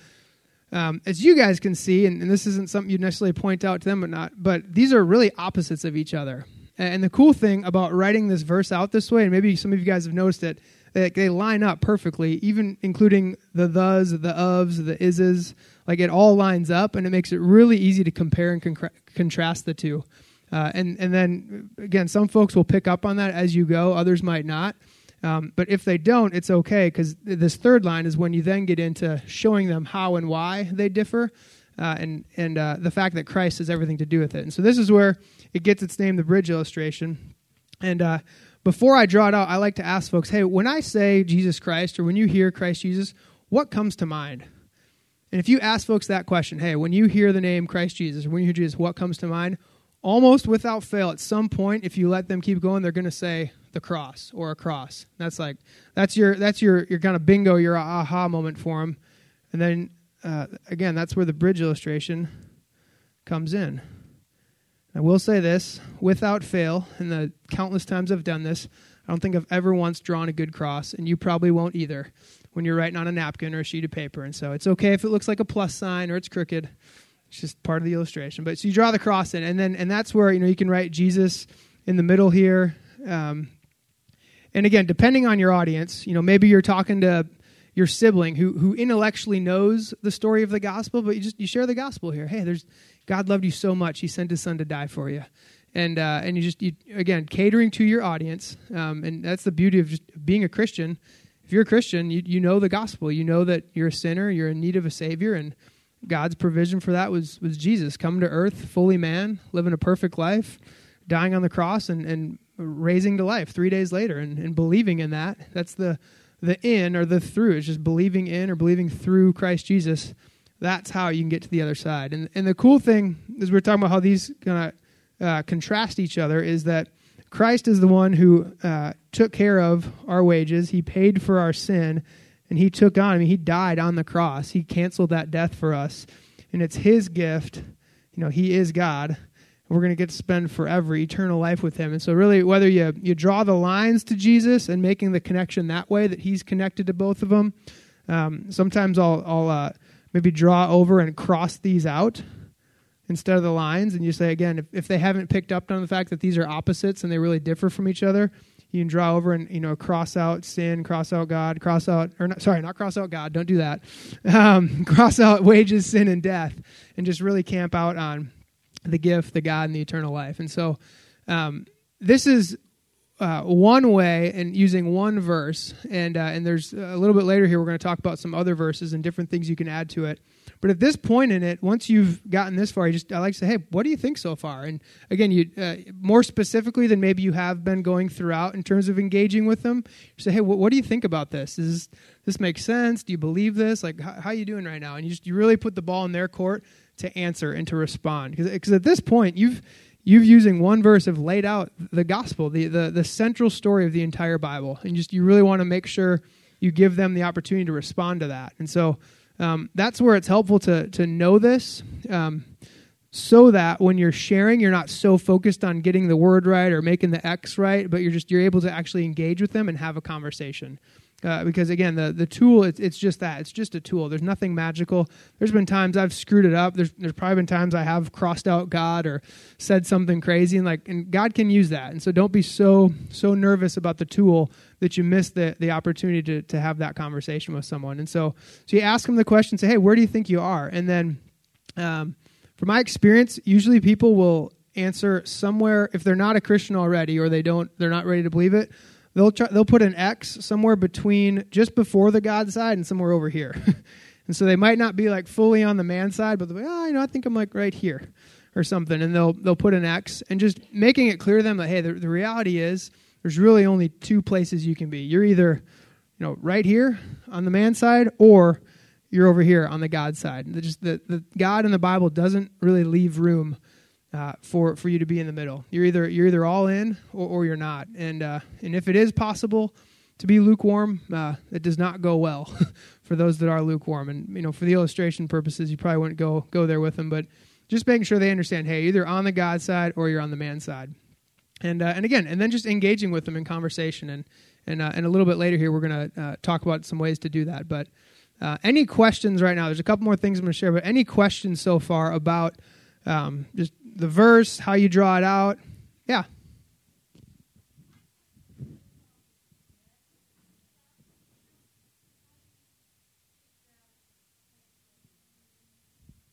um, 0.71 1.01
as 1.05 1.23
you 1.23 1.35
guys 1.35 1.59
can 1.59 1.75
see, 1.75 2.05
and, 2.05 2.21
and 2.21 2.29
this 2.29 2.47
isn't 2.47 2.69
something 2.69 2.89
you 2.89 2.97
necessarily 2.97 3.33
point 3.33 3.63
out 3.63 3.81
to 3.81 3.89
them, 3.89 4.01
but 4.01 4.09
not, 4.09 4.33
but 4.37 4.73
these 4.73 4.93
are 4.93 5.03
really 5.03 5.31
opposites 5.37 5.85
of 5.85 5.95
each 5.95 6.13
other. 6.13 6.45
And 6.77 7.03
the 7.03 7.09
cool 7.09 7.33
thing 7.33 7.65
about 7.65 7.93
writing 7.93 8.29
this 8.29 8.41
verse 8.41 8.71
out 8.71 8.93
this 8.93 9.11
way, 9.11 9.23
and 9.23 9.31
maybe 9.31 9.55
some 9.57 9.73
of 9.73 9.79
you 9.79 9.85
guys 9.85 10.05
have 10.05 10.13
noticed 10.13 10.43
it, 10.43 10.59
they, 10.93 11.09
they 11.09 11.27
line 11.27 11.61
up 11.61 11.81
perfectly, 11.81 12.35
even 12.35 12.77
including 12.81 13.35
the 13.53 13.67
thes, 13.67 14.11
the 14.11 14.33
ofs, 14.33 14.85
the 14.85 14.95
ises. 14.95 15.55
Like 15.85 15.99
it 15.99 16.09
all 16.09 16.35
lines 16.35 16.71
up, 16.71 16.95
and 16.95 17.05
it 17.05 17.09
makes 17.09 17.31
it 17.31 17.37
really 17.37 17.77
easy 17.77 18.03
to 18.03 18.11
compare 18.11 18.53
and 18.53 18.61
con- 18.61 18.89
contrast 19.13 19.65
the 19.65 19.73
two. 19.73 20.03
Uh, 20.51 20.71
and 20.73 20.97
and 20.99 21.13
then 21.13 21.69
again, 21.77 22.07
some 22.07 22.27
folks 22.27 22.55
will 22.55 22.63
pick 22.63 22.87
up 22.87 23.05
on 23.05 23.17
that 23.17 23.33
as 23.33 23.55
you 23.55 23.65
go; 23.65 23.93
others 23.93 24.23
might 24.23 24.45
not. 24.45 24.75
Um, 25.21 25.51
but 25.55 25.69
if 25.69 25.83
they 25.83 25.97
don't, 25.97 26.33
it's 26.33 26.49
okay 26.49 26.87
because 26.87 27.15
this 27.23 27.55
third 27.55 27.83
line 27.83 28.05
is 28.05 28.15
when 28.15 28.33
you 28.33 28.41
then 28.41 28.65
get 28.65 28.79
into 28.79 29.21
showing 29.27 29.67
them 29.67 29.85
how 29.85 30.15
and 30.15 30.29
why 30.29 30.69
they 30.71 30.87
differ, 30.89 31.31
uh, 31.77 31.95
and 31.99 32.25
and 32.37 32.57
uh, 32.57 32.77
the 32.79 32.91
fact 32.91 33.15
that 33.15 33.25
Christ 33.25 33.57
has 33.57 33.69
everything 33.69 33.97
to 33.97 34.05
do 34.05 34.19
with 34.19 34.35
it. 34.35 34.43
And 34.43 34.53
so 34.53 34.61
this 34.61 34.77
is 34.77 34.91
where 34.91 35.17
it 35.53 35.63
gets 35.63 35.83
its 35.83 35.99
name, 35.99 36.15
the 36.15 36.23
bridge 36.23 36.49
illustration. 36.49 37.35
And 37.81 38.01
uh, 38.01 38.19
before 38.63 38.95
I 38.95 39.05
draw 39.05 39.27
it 39.27 39.33
out, 39.33 39.49
I 39.49 39.57
like 39.57 39.75
to 39.75 39.85
ask 39.85 40.11
folks, 40.11 40.29
hey, 40.29 40.43
when 40.43 40.67
I 40.67 40.81
say 40.81 41.23
Jesus 41.23 41.59
Christ 41.59 41.99
or 41.99 42.03
when 42.03 42.15
you 42.15 42.25
hear 42.25 42.51
Christ 42.51 42.81
Jesus, 42.81 43.13
what 43.49 43.71
comes 43.71 43.95
to 43.97 44.05
mind? 44.05 44.45
And 45.31 45.39
if 45.39 45.47
you 45.47 45.59
ask 45.59 45.85
folks 45.85 46.07
that 46.07 46.25
question, 46.25 46.59
hey, 46.59 46.75
when 46.75 46.91
you 46.91 47.05
hear 47.05 47.31
the 47.31 47.41
name 47.41 47.67
Christ 47.67 47.95
Jesus 47.95 48.25
or 48.25 48.31
when 48.31 48.41
you 48.41 48.47
hear 48.47 48.53
Jesus, 48.53 48.77
what 48.77 48.95
comes 48.95 49.17
to 49.19 49.27
mind? 49.27 49.57
Almost 50.01 50.47
without 50.47 50.83
fail, 50.83 51.09
at 51.09 51.19
some 51.19 51.49
point, 51.49 51.83
if 51.83 51.97
you 51.97 52.07
let 52.07 52.29
them 52.29 52.39
keep 52.41 52.61
going, 52.61 52.81
they're 52.81 52.91
going 52.91 53.05
to 53.05 53.11
say 53.11 53.51
the 53.73 53.81
cross 53.81 54.31
or 54.33 54.51
a 54.51 54.55
cross. 54.55 55.05
That's 55.17 55.39
like 55.39 55.57
that's 55.93 56.15
your 56.15 56.35
that's 56.35 56.61
your 56.61 56.85
your 56.85 56.99
kind 56.99 57.15
of 57.15 57.25
bingo, 57.25 57.57
your 57.57 57.77
aha 57.77 58.27
moment 58.27 58.57
for 58.57 58.79
them. 58.79 58.97
And 59.51 59.61
then 59.61 59.89
uh, 60.23 60.47
again, 60.69 60.95
that's 60.95 61.15
where 61.15 61.25
the 61.25 61.33
bridge 61.33 61.61
illustration 61.61 62.29
comes 63.25 63.53
in. 63.53 63.81
I 64.95 65.01
will 65.01 65.19
say 65.19 65.39
this 65.39 65.79
without 66.01 66.43
fail, 66.43 66.87
in 66.99 67.09
the 67.09 67.31
countless 67.51 67.85
times 67.85 68.11
I've 68.11 68.23
done 68.23 68.43
this, 68.43 68.67
I 69.07 69.11
don't 69.11 69.21
think 69.21 69.35
I've 69.35 69.45
ever 69.51 69.73
once 69.73 69.99
drawn 69.99 70.29
a 70.29 70.33
good 70.33 70.53
cross, 70.53 70.93
and 70.93 71.07
you 71.07 71.15
probably 71.15 71.51
won't 71.51 71.75
either 71.75 72.11
when 72.53 72.65
you're 72.65 72.75
writing 72.75 72.97
on 72.97 73.07
a 73.07 73.11
napkin 73.11 73.53
or 73.53 73.59
a 73.59 73.63
sheet 73.63 73.85
of 73.85 73.91
paper. 73.91 74.23
And 74.23 74.35
so 74.35 74.51
it's 74.51 74.67
okay 74.67 74.93
if 74.93 75.03
it 75.03 75.09
looks 75.09 75.27
like 75.27 75.39
a 75.39 75.45
plus 75.45 75.75
sign 75.75 76.09
or 76.09 76.15
it's 76.15 76.29
crooked. 76.29 76.69
It's 77.29 77.41
just 77.41 77.61
part 77.63 77.81
of 77.81 77.85
the 77.85 77.93
illustration. 77.93 78.43
But 78.43 78.57
so 78.57 78.67
you 78.67 78.73
draw 78.73 78.91
the 78.91 78.99
cross 78.99 79.33
in, 79.33 79.43
and 79.43 79.59
then 79.59 79.75
and 79.75 79.89
that's 79.89 80.13
where 80.13 80.31
you 80.31 80.39
know 80.39 80.47
you 80.47 80.55
can 80.55 80.69
write 80.69 80.91
Jesus 80.91 81.47
in 81.85 81.95
the 81.95 82.03
middle 82.03 82.29
here. 82.29 82.75
Um, 83.05 83.49
and 84.53 84.65
again, 84.65 84.85
depending 84.85 85.27
on 85.27 85.39
your 85.39 85.51
audience, 85.51 86.07
you 86.07 86.13
know, 86.13 86.21
maybe 86.21 86.47
you're 86.47 86.61
talking 86.61 87.01
to 87.01 87.27
your 87.75 87.87
sibling 87.87 88.35
who 88.35 88.53
who 88.53 88.73
intellectually 88.73 89.39
knows 89.39 89.93
the 90.01 90.11
story 90.11 90.43
of 90.43 90.49
the 90.49 90.59
gospel, 90.59 91.01
but 91.01 91.15
you 91.15 91.21
just 91.21 91.39
you 91.39 91.47
share 91.47 91.67
the 91.67 91.75
gospel 91.75 92.11
here. 92.11 92.27
Hey, 92.27 92.43
there's 92.43 92.65
God 93.05 93.29
loved 93.29 93.45
you 93.45 93.51
so 93.51 93.75
much, 93.75 93.99
He 93.99 94.07
sent 94.07 94.31
His 94.31 94.41
Son 94.41 94.57
to 94.57 94.65
die 94.65 94.87
for 94.87 95.09
you, 95.09 95.23
and 95.75 95.99
uh, 95.99 96.21
and 96.23 96.35
you 96.35 96.41
just 96.41 96.61
you, 96.61 96.73
again 96.95 97.25
catering 97.25 97.69
to 97.71 97.83
your 97.83 98.01
audience, 98.01 98.57
um, 98.73 99.03
and 99.03 99.23
that's 99.23 99.43
the 99.43 99.51
beauty 99.51 99.79
of 99.79 99.87
just 99.87 100.03
being 100.25 100.43
a 100.43 100.49
Christian. 100.49 100.97
If 101.43 101.53
you're 101.53 101.61
a 101.61 101.65
Christian, 101.65 102.09
you 102.09 102.23
you 102.25 102.39
know 102.39 102.59
the 102.59 102.69
gospel. 102.69 103.11
You 103.11 103.23
know 103.23 103.43
that 103.43 103.65
you're 103.73 103.87
a 103.87 103.91
sinner, 103.93 104.31
you're 104.31 104.49
in 104.49 104.59
need 104.59 104.75
of 104.75 104.85
a 104.85 104.91
savior, 104.91 105.35
and 105.35 105.55
God's 106.07 106.35
provision 106.35 106.79
for 106.79 106.91
that 106.91 107.11
was 107.11 107.39
was 107.41 107.57
Jesus 107.57 107.97
coming 107.97 108.21
to 108.21 108.27
earth, 108.27 108.65
fully 108.65 108.97
man, 108.97 109.39
living 109.51 109.73
a 109.73 109.77
perfect 109.77 110.17
life, 110.17 110.57
dying 111.07 111.33
on 111.33 111.41
the 111.41 111.49
cross, 111.49 111.89
and 111.89 112.05
and 112.05 112.39
raising 112.57 113.17
to 113.17 113.23
life 113.23 113.49
three 113.49 113.69
days 113.69 113.91
later 113.91 114.19
and, 114.19 114.37
and 114.37 114.55
believing 114.55 114.99
in 114.99 115.11
that. 115.11 115.37
That's 115.53 115.73
the 115.73 115.99
the 116.41 116.59
in 116.65 116.95
or 116.95 117.05
the 117.05 117.19
through. 117.19 117.57
It's 117.57 117.67
just 117.67 117.83
believing 117.83 118.27
in 118.27 118.49
or 118.49 118.55
believing 118.55 118.89
through 118.89 119.33
Christ 119.33 119.65
Jesus. 119.65 120.13
That's 120.61 120.89
how 120.91 121.09
you 121.09 121.21
can 121.21 121.29
get 121.29 121.41
to 121.43 121.49
the 121.49 121.61
other 121.61 121.75
side. 121.75 122.13
And 122.13 122.29
and 122.35 122.47
the 122.47 122.55
cool 122.55 122.79
thing 122.79 123.17
is 123.37 123.51
we're 123.51 123.59
talking 123.59 123.81
about 123.81 123.91
how 123.91 123.99
these 123.99 124.31
kind 124.41 124.73
of 125.19 125.25
uh, 125.25 125.43
contrast 125.43 125.99
each 125.99 126.17
other 126.17 126.41
is 126.41 126.63
that 126.63 126.89
Christ 127.29 127.67
is 127.67 127.79
the 127.79 127.87
one 127.87 128.13
who 128.13 128.53
uh, 128.63 128.93
took 129.11 129.31
care 129.31 129.59
of 129.59 129.91
our 130.07 130.23
wages. 130.23 130.69
He 130.69 130.81
paid 130.81 131.21
for 131.21 131.39
our 131.39 131.53
sin, 131.53 132.03
and 132.49 132.57
he 132.57 132.69
took 132.69 132.97
on. 132.97 133.15
I 133.15 133.17
mean, 133.17 133.27
he 133.27 133.37
died 133.37 133.79
on 133.79 133.95
the 133.95 134.03
cross. 134.03 134.51
He 134.51 134.63
canceled 134.63 135.11
that 135.11 135.31
death 135.31 135.55
for 135.55 135.73
us, 135.73 136.05
and 136.51 136.61
it's 136.61 136.77
his 136.77 137.09
gift. 137.09 137.57
You 138.15 138.23
know, 138.23 138.29
he 138.29 138.53
is 138.53 138.71
God. 138.71 139.17
We're 139.69 139.81
going 139.81 139.91
to 139.91 139.95
get 139.95 140.09
to 140.09 140.15
spend 140.15 140.49
forever, 140.49 140.95
eternal 140.95 141.39
life 141.39 141.61
with 141.61 141.77
him. 141.77 141.91
And 141.91 142.01
so, 142.01 142.11
really, 142.11 142.41
whether 142.41 142.67
you 142.67 142.91
you 142.99 143.13
draw 143.13 143.43
the 143.43 143.53
lines 143.53 144.03
to 144.05 144.15
Jesus 144.15 144.67
and 144.67 144.81
making 144.81 145.11
the 145.11 145.19
connection 145.19 145.67
that 145.67 145.89
way, 145.91 146.07
that 146.07 146.21
he's 146.21 146.41
connected 146.41 146.87
to 146.87 146.93
both 146.93 147.21
of 147.21 147.29
them. 147.29 147.53
Um, 148.07 148.51
sometimes 148.51 148.97
I'll 148.97 149.23
I'll 149.27 149.49
uh, 149.49 149.71
maybe 150.11 150.31
draw 150.31 150.71
over 150.71 150.99
and 150.99 151.15
cross 151.15 151.57
these 151.57 151.85
out 151.85 152.23
instead 153.07 153.37
of 153.37 153.43
the 153.43 153.51
lines. 153.51 153.93
And 153.93 154.03
you 154.03 154.11
say, 154.11 154.31
again, 154.31 154.59
if, 154.59 154.65
if 154.71 154.87
they 154.87 154.97
haven't 154.97 155.29
picked 155.29 155.51
up 155.51 155.71
on 155.71 155.81
the 155.81 155.87
fact 155.87 156.09
that 156.11 156.19
these 156.19 156.37
are 156.37 156.47
opposites 156.47 157.03
and 157.03 157.11
they 157.11 157.17
really 157.17 157.39
differ 157.39 157.69
from 157.69 157.87
each 157.87 158.03
other, 158.03 158.31
you 158.71 158.81
can 158.81 158.87
draw 158.87 159.15
over 159.15 159.33
and, 159.33 159.49
you 159.49 159.59
know, 159.59 159.75
cross 159.75 160.15
out 160.15 160.45
sin, 160.45 160.83
cross 160.83 161.11
out 161.11 161.27
God, 161.27 161.59
cross 161.59 161.89
out, 161.89 162.11
or 162.19 162.27
not, 162.27 162.41
sorry, 162.41 162.61
not 162.61 162.75
cross 162.75 162.97
out 162.97 163.09
God, 163.09 163.33
don't 163.33 163.47
do 163.47 163.57
that. 163.57 163.81
Um, 164.29 164.85
cross 164.85 165.19
out 165.19 165.43
wages, 165.43 165.85
sin, 165.87 166.07
and 166.07 166.21
death, 166.21 166.53
and 166.95 167.05
just 167.05 167.19
really 167.19 167.41
camp 167.43 167.73
out 167.73 167.97
on 167.97 168.31
the 168.83 168.99
gift, 168.99 169.33
the 169.33 169.41
God, 169.41 169.65
and 169.65 169.75
the 169.75 169.81
eternal 169.81 170.13
life. 170.13 170.39
And 170.39 170.49
so 170.49 170.77
um, 171.27 171.65
this 171.99 172.27
is 172.27 172.57
uh, 173.19 173.41
one 173.41 173.91
way 173.91 174.31
and 174.33 174.55
using 174.55 174.93
one 174.93 175.19
verse, 175.19 175.73
and 175.89 176.15
uh, 176.15 176.21
and 176.21 176.45
there's 176.45 176.73
a 176.73 176.95
little 176.95 177.15
bit 177.15 177.25
later 177.25 177.47
here 177.47 177.59
we're 177.59 177.65
going 177.65 177.77
to 177.77 177.83
talk 177.83 177.99
about 177.99 178.19
some 178.19 178.33
other 178.33 178.55
verses 178.55 178.93
and 178.93 179.03
different 179.03 179.29
things 179.29 179.49
you 179.49 179.55
can 179.55 179.67
add 179.67 179.89
to 179.91 180.05
it. 180.05 180.19
But 180.61 180.69
at 180.69 180.79
this 180.79 180.95
point 180.95 181.31
in 181.31 181.43
it, 181.43 181.61
once 181.61 181.89
you've 181.89 182.27
gotten 182.29 182.55
this 182.55 182.71
far, 182.71 182.87
you 182.87 182.93
just 182.93 183.11
I 183.11 183.19
like 183.19 183.33
to 183.33 183.39
say, 183.39 183.45
hey, 183.45 183.57
what 183.71 183.83
do 183.83 183.89
you 183.89 183.97
think 183.97 184.17
so 184.17 184.35
far? 184.35 184.63
And 184.63 184.81
again, 185.09 185.31
you 185.31 185.49
uh, 185.57 185.75
more 185.99 186.23
specifically 186.23 186.87
than 186.87 186.99
maybe 186.99 187.21
you 187.21 187.31
have 187.33 187.63
been 187.63 187.81
going 187.81 188.09
throughout 188.09 188.55
in 188.55 188.63
terms 188.63 188.89
of 188.89 188.99
engaging 188.99 189.45
with 189.45 189.63
them. 189.63 189.83
You 190.17 190.23
say, 190.23 190.31
hey, 190.31 190.41
what, 190.41 190.57
what 190.57 190.71
do 190.71 190.77
you 190.77 190.83
think 190.83 191.03
about 191.03 191.31
this? 191.31 191.55
Does 191.55 191.89
this 192.25 192.39
make 192.39 192.57
sense? 192.57 193.03
Do 193.03 193.11
you 193.11 193.17
believe 193.17 193.55
this? 193.55 193.83
Like, 193.83 193.99
how, 193.99 194.13
how 194.13 194.29
are 194.29 194.35
you 194.35 194.45
doing 194.45 194.65
right 194.65 194.81
now? 194.81 194.95
And 194.95 195.05
you 195.05 195.11
just 195.11 195.25
you 195.25 195.35
really 195.35 195.57
put 195.57 195.75
the 195.75 195.81
ball 195.81 196.05
in 196.05 196.11
their 196.11 196.27
court 196.27 196.63
to 196.97 197.17
answer 197.17 197.53
and 197.53 197.67
to 197.67 197.75
respond 197.75 198.35
because 198.35 198.71
at 198.71 198.83
this 198.83 198.99
point 198.99 199.37
you've 199.37 199.61
you've 200.03 200.25
using 200.25 200.59
one 200.59 200.81
verse 200.81 201.05
have 201.05 201.19
laid 201.19 201.45
out 201.45 201.71
the 201.91 202.03
gospel, 202.03 202.49
the, 202.49 202.67
the, 202.67 202.89
the 202.89 203.03
central 203.03 203.49
story 203.49 203.85
of 203.85 203.93
the 203.93 204.01
entire 204.01 204.37
Bible. 204.37 204.79
And 204.83 204.95
just 204.95 205.13
you 205.13 205.23
really 205.23 205.43
want 205.43 205.59
to 205.59 205.65
make 205.65 205.85
sure 205.85 206.21
you 206.59 206.71
give 206.71 206.95
them 206.95 207.13
the 207.13 207.23
opportunity 207.23 207.65
to 207.65 207.71
respond 207.71 208.21
to 208.21 208.27
that. 208.27 208.53
And 208.59 208.69
so 208.69 208.97
um, 209.39 209.69
that's 209.75 210.01
where 210.01 210.15
it's 210.15 210.27
helpful 210.27 210.59
to, 210.59 210.87
to 210.89 211.07
know 211.07 211.39
this. 211.39 211.81
Um, 212.09 212.45
so 213.11 213.51
that 213.51 213.81
when 213.81 213.97
you're 213.97 214.11
sharing 214.11 214.59
you're 214.59 214.71
not 214.71 214.89
so 214.89 215.17
focused 215.17 215.63
on 215.63 215.81
getting 215.81 216.07
the 216.07 216.17
word 216.17 216.45
right 216.45 216.71
or 216.71 216.81
making 216.81 217.09
the 217.09 217.25
x 217.25 217.57
right 217.57 217.89
but 217.89 218.01
you're 218.01 218.11
just 218.11 218.29
you're 218.29 218.41
able 218.41 218.61
to 218.61 218.71
actually 218.71 219.03
engage 219.03 219.41
with 219.41 219.51
them 219.51 219.67
and 219.67 219.77
have 219.77 219.97
a 219.97 220.01
conversation. 220.01 220.79
Uh, 221.21 221.43
because 221.43 221.69
again 221.69 221.95
the, 221.95 222.13
the 222.13 222.25
tool 222.25 222.63
it's, 222.63 222.79
it's 222.79 222.97
just 222.97 223.19
that. 223.19 223.41
It's 223.41 223.51
just 223.51 223.73
a 223.73 223.81
tool. 223.81 224.09
There's 224.09 224.21
nothing 224.21 224.53
magical. 224.53 225.09
There's 225.39 225.51
been 225.51 225.65
times 225.65 225.97
i've 225.97 226.13
screwed 226.13 226.45
it 226.45 226.53
up. 226.53 226.75
There's, 226.75 226.91
there's 226.99 227.13
probably 227.13 227.35
been 227.35 227.47
times 227.47 227.73
i 227.73 227.81
have 227.81 228.11
crossed 228.11 228.47
out 228.47 228.69
god 228.69 229.07
or 229.07 229.23
said 229.57 229.87
something 229.87 230.21
crazy 230.21 230.57
and 230.57 230.65
like 230.65 230.87
and 230.87 231.09
god 231.09 231.33
can 231.33 231.49
use 231.49 231.69
that. 231.69 231.91
And 231.91 232.03
so 232.03 232.11
don't 232.11 232.31
be 232.31 232.43
so 232.43 232.93
so 233.09 233.33
nervous 233.33 233.75
about 233.75 233.97
the 233.97 234.05
tool 234.05 234.51
that 234.79 234.97
you 234.97 235.03
miss 235.03 235.31
the, 235.31 235.55
the 235.59 235.71
opportunity 235.71 236.21
to, 236.21 236.41
to 236.43 236.59
have 236.59 236.77
that 236.77 236.95
conversation 236.95 237.53
with 237.53 237.65
someone 237.65 237.99
and 237.99 238.09
so 238.09 238.35
so 238.65 238.77
you 238.77 238.81
ask 238.81 239.05
them 239.05 239.15
the 239.15 239.25
question 239.25 239.57
say 239.57 239.67
hey 239.67 239.77
where 239.77 239.95
do 239.95 240.01
you 240.01 240.07
think 240.07 240.29
you 240.29 240.39
are 240.39 240.67
and 240.67 240.87
then 240.87 241.19
um, 241.77 242.15
from 242.55 242.67
my 242.67 242.79
experience 242.79 243.39
usually 243.45 243.79
people 243.79 244.15
will 244.15 244.51
answer 244.75 245.23
somewhere 245.25 245.89
if 245.93 246.03
they're 246.03 246.15
not 246.15 246.35
a 246.35 246.41
christian 246.41 246.75
already 246.75 247.19
or 247.19 247.29
they 247.29 247.41
don't 247.41 247.69
they're 247.77 247.89
not 247.89 248.05
ready 248.05 248.23
to 248.23 248.29
believe 248.29 248.53
it 248.53 248.71
they'll 249.13 249.31
try, 249.31 249.47
they'll 249.47 249.65
put 249.65 249.81
an 249.81 249.95
X 249.95 250.37
somewhere 250.45 250.75
between 250.75 251.45
just 251.51 251.75
before 251.75 252.11
the 252.11 252.21
God 252.21 252.51
side 252.51 252.77
and 252.77 252.85
somewhere 252.85 253.11
over 253.11 253.29
here. 253.29 253.55
and 254.27 254.35
so 254.35 254.45
they 254.45 254.55
might 254.55 254.77
not 254.77 254.95
be 254.95 255.09
like 255.09 255.27
fully 255.27 255.63
on 255.63 255.77
the 255.77 255.83
man 255.83 256.11
side, 256.11 256.39
but 256.39 256.47
they'll 256.47 256.57
be, 256.57 256.63
oh, 256.65 256.85
you 256.85 256.93
know, 256.93 257.01
I 257.01 257.07
think 257.07 257.25
I'm 257.25 257.33
like 257.33 257.53
right 257.53 257.73
here 257.73 258.09
or 258.55 258.63
something. 258.63 259.01
And 259.01 259.15
they'll 259.15 259.33
they'll 259.33 259.55
put 259.55 259.73
an 259.73 259.85
X 259.85 260.23
and 260.29 260.39
just 260.39 260.59
making 260.73 261.07
it 261.07 261.19
clear 261.19 261.37
to 261.37 261.43
them 261.43 261.57
that 261.57 261.67
hey, 261.67 261.81
the, 261.81 261.93
the 261.93 262.09
reality 262.09 262.59
is 262.59 262.91
there's 263.21 263.37
really 263.37 263.65
only 263.65 263.89
two 263.89 264.21
places 264.21 264.65
you 264.65 264.75
can 264.75 264.89
be. 264.89 264.99
You're 264.99 265.23
either 265.23 265.63
you 266.17 266.25
know 266.25 266.37
right 266.41 266.65
here 266.65 266.99
on 267.31 267.45
the 267.45 267.51
man 267.51 267.73
side 267.75 268.09
or 268.17 268.61
you're 269.09 269.27
over 269.27 269.41
here 269.41 269.65
on 269.65 269.79
the 269.79 269.87
God 269.87 270.15
side. 270.15 270.53
The, 270.53 270.61
just 270.61 270.81
the, 270.81 271.01
the 271.07 271.23
God 271.37 271.65
in 271.65 271.71
the 271.71 271.79
Bible 271.79 272.09
doesn't 272.09 272.51
really 272.61 272.83
leave 272.83 273.19
room 273.19 273.57
uh, 274.13 274.33
for 274.41 274.75
for 274.75 274.89
you 274.89 274.99
to 274.99 275.05
be 275.05 275.19
in 275.19 275.27
the 275.27 275.33
middle. 275.33 275.65
You're 275.69 275.85
either 275.85 276.07
you're 276.07 276.27
either 276.27 276.45
all 276.45 276.67
in 276.67 276.97
or, 277.13 277.27
or 277.27 277.45
you're 277.45 277.55
not. 277.55 277.87
And 277.95 278.23
uh, 278.23 278.39
and 278.61 278.75
if 278.75 278.87
it 278.87 278.95
is 278.95 279.11
possible 279.11 279.75
to 280.19 280.27
be 280.27 280.39
lukewarm, 280.39 281.01
uh, 281.13 281.35
it 281.51 281.61
does 281.61 281.77
not 281.77 282.01
go 282.01 282.17
well 282.17 282.45
for 283.03 283.15
those 283.15 283.37
that 283.39 283.49
are 283.49 283.61
lukewarm. 283.61 284.09
And 284.09 284.35
you 284.35 284.41
know, 284.41 284.51
for 284.51 284.65
the 284.65 284.73
illustration 284.73 285.27
purposes, 285.27 285.71
you 285.71 285.77
probably 285.77 285.97
wouldn't 285.97 286.19
go 286.19 286.45
go 286.51 286.65
there 286.65 286.79
with 286.79 286.95
them, 286.95 287.09
but 287.09 287.25
just 287.67 287.85
making 287.85 288.03
sure 288.03 288.19
they 288.19 288.31
understand. 288.31 288.67
Hey, 288.67 288.83
either 288.83 289.05
on 289.05 289.25
the 289.25 289.31
God 289.31 289.61
side 289.61 289.93
or 289.95 290.09
you're 290.09 290.21
on 290.21 290.31
the 290.31 290.37
man 290.37 290.59
side. 290.59 290.93
And 291.61 291.81
uh, 291.81 291.93
and 291.95 292.05
again, 292.05 292.27
and 292.27 292.39
then 292.39 292.51
just 292.51 292.65
engaging 292.65 293.11
with 293.11 293.25
them 293.25 293.35
in 293.35 293.43
conversation. 293.43 294.09
And 294.09 294.25
and 294.65 294.81
uh, 294.81 294.91
and 294.93 295.05
a 295.05 295.09
little 295.09 295.25
bit 295.25 295.37
later 295.37 295.57
here, 295.57 295.71
we're 295.71 295.81
going 295.81 296.11
to 296.11 296.21
uh, 296.21 296.35
talk 296.41 296.63
about 296.63 296.85
some 296.85 296.99
ways 296.99 297.19
to 297.19 297.29
do 297.29 297.45
that. 297.45 297.67
But 297.67 297.87
any 298.63 298.85
questions 298.85 299.41
right 299.41 299.55
now? 299.55 299.65
There's 299.65 299.81
a 299.81 299.83
couple 299.83 300.05
more 300.05 300.15
things 300.15 300.39
I'm 300.39 300.45
going 300.45 300.53
to 300.53 300.57
share. 300.57 300.71
But 300.71 300.85
any 300.85 301.03
questions 301.03 301.59
so 301.59 301.79
far 301.79 302.13
about 302.13 302.55
um, 303.05 303.45
just 303.55 303.73
the 303.83 304.07
verse, 304.07 304.59
how 304.59 304.73
you 304.73 304.87
draw 304.87 305.17
it 305.17 305.23
out. 305.23 305.59
Yeah. 306.07 306.23